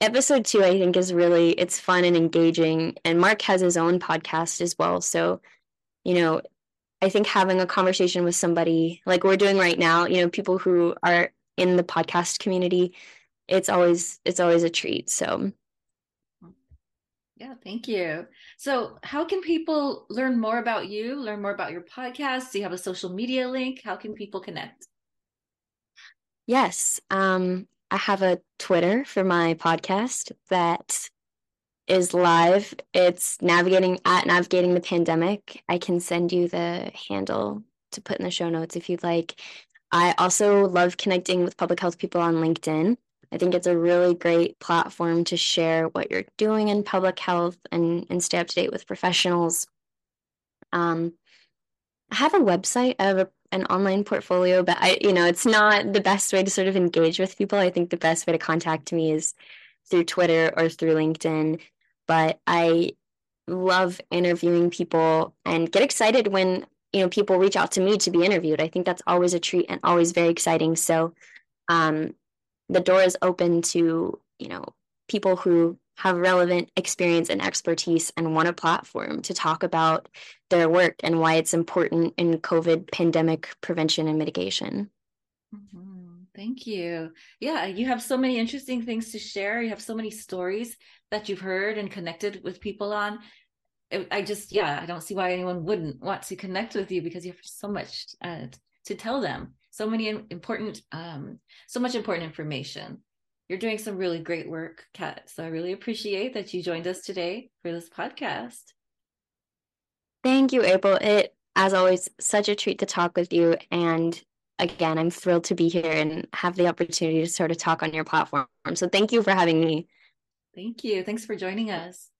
episode 0.00 0.44
two, 0.44 0.62
I 0.64 0.78
think, 0.78 0.96
is 0.96 1.12
really 1.12 1.52
it's 1.52 1.80
fun 1.80 2.04
and 2.04 2.16
engaging. 2.16 2.96
And 3.04 3.20
Mark 3.20 3.42
has 3.42 3.60
his 3.60 3.76
own 3.76 3.98
podcast 3.98 4.60
as 4.60 4.76
well. 4.78 5.00
So, 5.00 5.40
you 6.04 6.14
know, 6.14 6.42
I 7.02 7.08
think 7.08 7.26
having 7.26 7.60
a 7.60 7.66
conversation 7.66 8.24
with 8.24 8.34
somebody 8.34 9.02
like 9.06 9.24
we're 9.24 9.36
doing 9.36 9.58
right 9.58 9.78
now, 9.78 10.06
you 10.06 10.22
know, 10.22 10.28
people 10.28 10.58
who 10.58 10.94
are 11.02 11.30
in 11.56 11.76
the 11.76 11.84
podcast 11.84 12.38
community, 12.38 12.94
it's 13.48 13.68
always 13.68 14.20
it's 14.24 14.40
always 14.40 14.62
a 14.62 14.70
treat. 14.70 15.10
So 15.10 15.52
yeah, 17.36 17.52
thank 17.62 17.86
you. 17.86 18.26
So, 18.56 18.98
how 19.02 19.26
can 19.26 19.42
people 19.42 20.06
learn 20.08 20.40
more 20.40 20.58
about 20.58 20.88
you, 20.88 21.16
learn 21.16 21.42
more 21.42 21.50
about 21.50 21.70
your 21.70 21.82
podcast? 21.82 22.50
Do 22.50 22.58
you 22.58 22.64
have 22.64 22.72
a 22.72 22.78
social 22.78 23.10
media 23.10 23.46
link? 23.46 23.82
How 23.84 23.96
can 23.96 24.14
people 24.14 24.40
connect? 24.40 24.86
Yes, 26.46 26.98
um, 27.10 27.68
I 27.90 27.96
have 27.98 28.22
a 28.22 28.40
Twitter 28.58 29.04
for 29.04 29.22
my 29.22 29.54
podcast 29.54 30.32
that 30.48 31.08
is 31.86 32.12
live. 32.12 32.74
It's 32.92 33.40
navigating 33.40 34.00
at 34.04 34.26
navigating 34.26 34.74
the 34.74 34.80
pandemic. 34.80 35.62
I 35.68 35.78
can 35.78 36.00
send 36.00 36.32
you 36.32 36.48
the 36.48 36.90
handle 37.08 37.62
to 37.92 38.00
put 38.00 38.18
in 38.18 38.24
the 38.24 38.30
show 38.30 38.48
notes 38.48 38.74
if 38.74 38.90
you'd 38.90 39.04
like. 39.04 39.40
I 39.92 40.14
also 40.18 40.66
love 40.66 40.96
connecting 40.96 41.44
with 41.44 41.56
public 41.56 41.78
health 41.78 41.98
people 41.98 42.20
on 42.20 42.36
LinkedIn. 42.36 42.96
I 43.32 43.38
think 43.38 43.54
it's 43.54 43.66
a 43.66 43.78
really 43.78 44.14
great 44.14 44.58
platform 44.58 45.24
to 45.24 45.36
share 45.36 45.86
what 45.88 46.10
you're 46.10 46.24
doing 46.36 46.68
in 46.68 46.82
public 46.82 47.18
health 47.18 47.58
and, 47.70 48.06
and 48.10 48.22
stay 48.22 48.38
up 48.38 48.48
to 48.48 48.54
date 48.54 48.72
with 48.72 48.86
professionals. 48.86 49.66
Um, 50.72 51.14
I 52.10 52.16
have 52.16 52.34
a 52.34 52.38
website. 52.38 52.96
I 52.98 53.04
have 53.04 53.18
a, 53.18 53.28
an 53.52 53.64
online 53.66 54.04
portfolio, 54.04 54.62
but 54.62 54.76
I, 54.80 54.98
you 55.00 55.12
know, 55.12 55.26
it's 55.26 55.46
not 55.46 55.92
the 55.92 56.00
best 56.00 56.32
way 56.32 56.42
to 56.42 56.50
sort 56.50 56.68
of 56.68 56.76
engage 56.76 57.18
with 57.18 57.38
people. 57.38 57.58
I 57.58 57.70
think 57.70 57.90
the 57.90 57.96
best 57.96 58.26
way 58.26 58.32
to 58.32 58.38
contact 58.38 58.92
me 58.92 59.12
is 59.12 59.34
through 59.88 60.04
Twitter 60.04 60.52
or 60.56 60.68
through 60.68 60.94
LinkedIn 60.94 61.60
but 62.06 62.40
I 62.46 62.92
love 63.46 64.00
interviewing 64.10 64.70
people 64.70 65.34
and 65.44 65.70
get 65.70 65.82
excited 65.82 66.28
when 66.28 66.66
you 66.92 67.00
know 67.00 67.08
people 67.08 67.38
reach 67.38 67.56
out 67.56 67.72
to 67.72 67.80
me 67.80 67.98
to 67.98 68.10
be 68.10 68.24
interviewed. 68.24 68.60
I 68.60 68.68
think 68.68 68.86
that's 68.86 69.02
always 69.06 69.34
a 69.34 69.40
treat 69.40 69.66
and 69.68 69.80
always 69.82 70.12
very 70.12 70.28
exciting. 70.28 70.76
So 70.76 71.14
um, 71.68 72.14
the 72.68 72.80
door 72.80 73.02
is 73.02 73.16
open 73.22 73.62
to 73.62 74.18
you 74.38 74.48
know 74.48 74.64
people 75.08 75.36
who 75.36 75.78
have 75.96 76.16
relevant 76.16 76.70
experience 76.76 77.30
and 77.30 77.42
expertise 77.42 78.12
and 78.16 78.34
want 78.34 78.48
a 78.48 78.52
platform 78.52 79.22
to 79.22 79.34
talk 79.34 79.62
about 79.62 80.08
their 80.50 80.68
work 80.68 80.96
and 81.02 81.20
why 81.20 81.34
it's 81.34 81.54
important 81.54 82.14
in 82.16 82.38
COVID 82.38 82.90
pandemic 82.92 83.48
prevention 83.60 84.06
and 84.06 84.18
mitigation. 84.18 84.90
Mm-hmm. 85.54 85.96
Thank 86.34 86.66
you. 86.66 87.12
Yeah, 87.40 87.64
you 87.64 87.86
have 87.86 88.02
so 88.02 88.18
many 88.18 88.38
interesting 88.38 88.82
things 88.82 89.12
to 89.12 89.18
share. 89.18 89.62
You 89.62 89.70
have 89.70 89.80
so 89.80 89.94
many 89.94 90.10
stories 90.10 90.76
that 91.10 91.28
you've 91.28 91.40
heard 91.40 91.78
and 91.78 91.90
connected 91.90 92.42
with 92.44 92.60
people 92.60 92.92
on. 92.92 93.20
I 94.10 94.20
just, 94.20 94.52
yeah, 94.52 94.78
I 94.82 94.84
don't 94.84 95.02
see 95.02 95.14
why 95.14 95.32
anyone 95.32 95.64
wouldn't 95.64 96.02
want 96.02 96.22
to 96.24 96.36
connect 96.36 96.74
with 96.74 96.92
you 96.92 97.00
because 97.00 97.24
you 97.24 97.32
have 97.32 97.40
so 97.42 97.68
much 97.68 98.04
uh, 98.20 98.48
to 98.84 98.94
tell 98.94 99.22
them. 99.22 99.54
So 99.70 99.88
many 99.88 100.08
important, 100.08 100.82
um, 100.92 101.38
so 101.68 101.80
much 101.80 101.94
important 101.94 102.26
information. 102.26 102.98
You're 103.48 103.58
doing 103.58 103.78
some 103.78 103.96
really 103.96 104.18
great 104.18 104.48
work, 104.48 104.84
Kat. 104.92 105.30
So 105.30 105.44
I 105.44 105.48
really 105.48 105.72
appreciate 105.72 106.34
that 106.34 106.52
you 106.52 106.62
joined 106.62 106.86
us 106.86 107.02
today 107.02 107.50
for 107.62 107.70
this 107.70 107.88
podcast. 107.88 108.62
Thank 110.24 110.52
you, 110.52 110.64
April. 110.64 110.98
It, 111.00 111.34
as 111.54 111.72
always, 111.72 112.08
such 112.18 112.48
a 112.48 112.56
treat 112.56 112.80
to 112.80 112.86
talk 112.86 113.16
with 113.16 113.32
you. 113.32 113.56
And 113.70 114.20
again, 114.58 114.98
I'm 114.98 115.10
thrilled 115.10 115.44
to 115.44 115.54
be 115.54 115.68
here 115.68 115.92
and 115.92 116.26
have 116.32 116.56
the 116.56 116.66
opportunity 116.66 117.20
to 117.20 117.28
sort 117.28 117.52
of 117.52 117.58
talk 117.58 117.84
on 117.84 117.94
your 117.94 118.04
platform. 118.04 118.46
So 118.74 118.88
thank 118.88 119.12
you 119.12 119.22
for 119.22 119.30
having 119.30 119.60
me. 119.60 119.86
Thank 120.54 120.82
you. 120.82 121.04
Thanks 121.04 121.24
for 121.24 121.36
joining 121.36 121.70
us. 121.70 122.10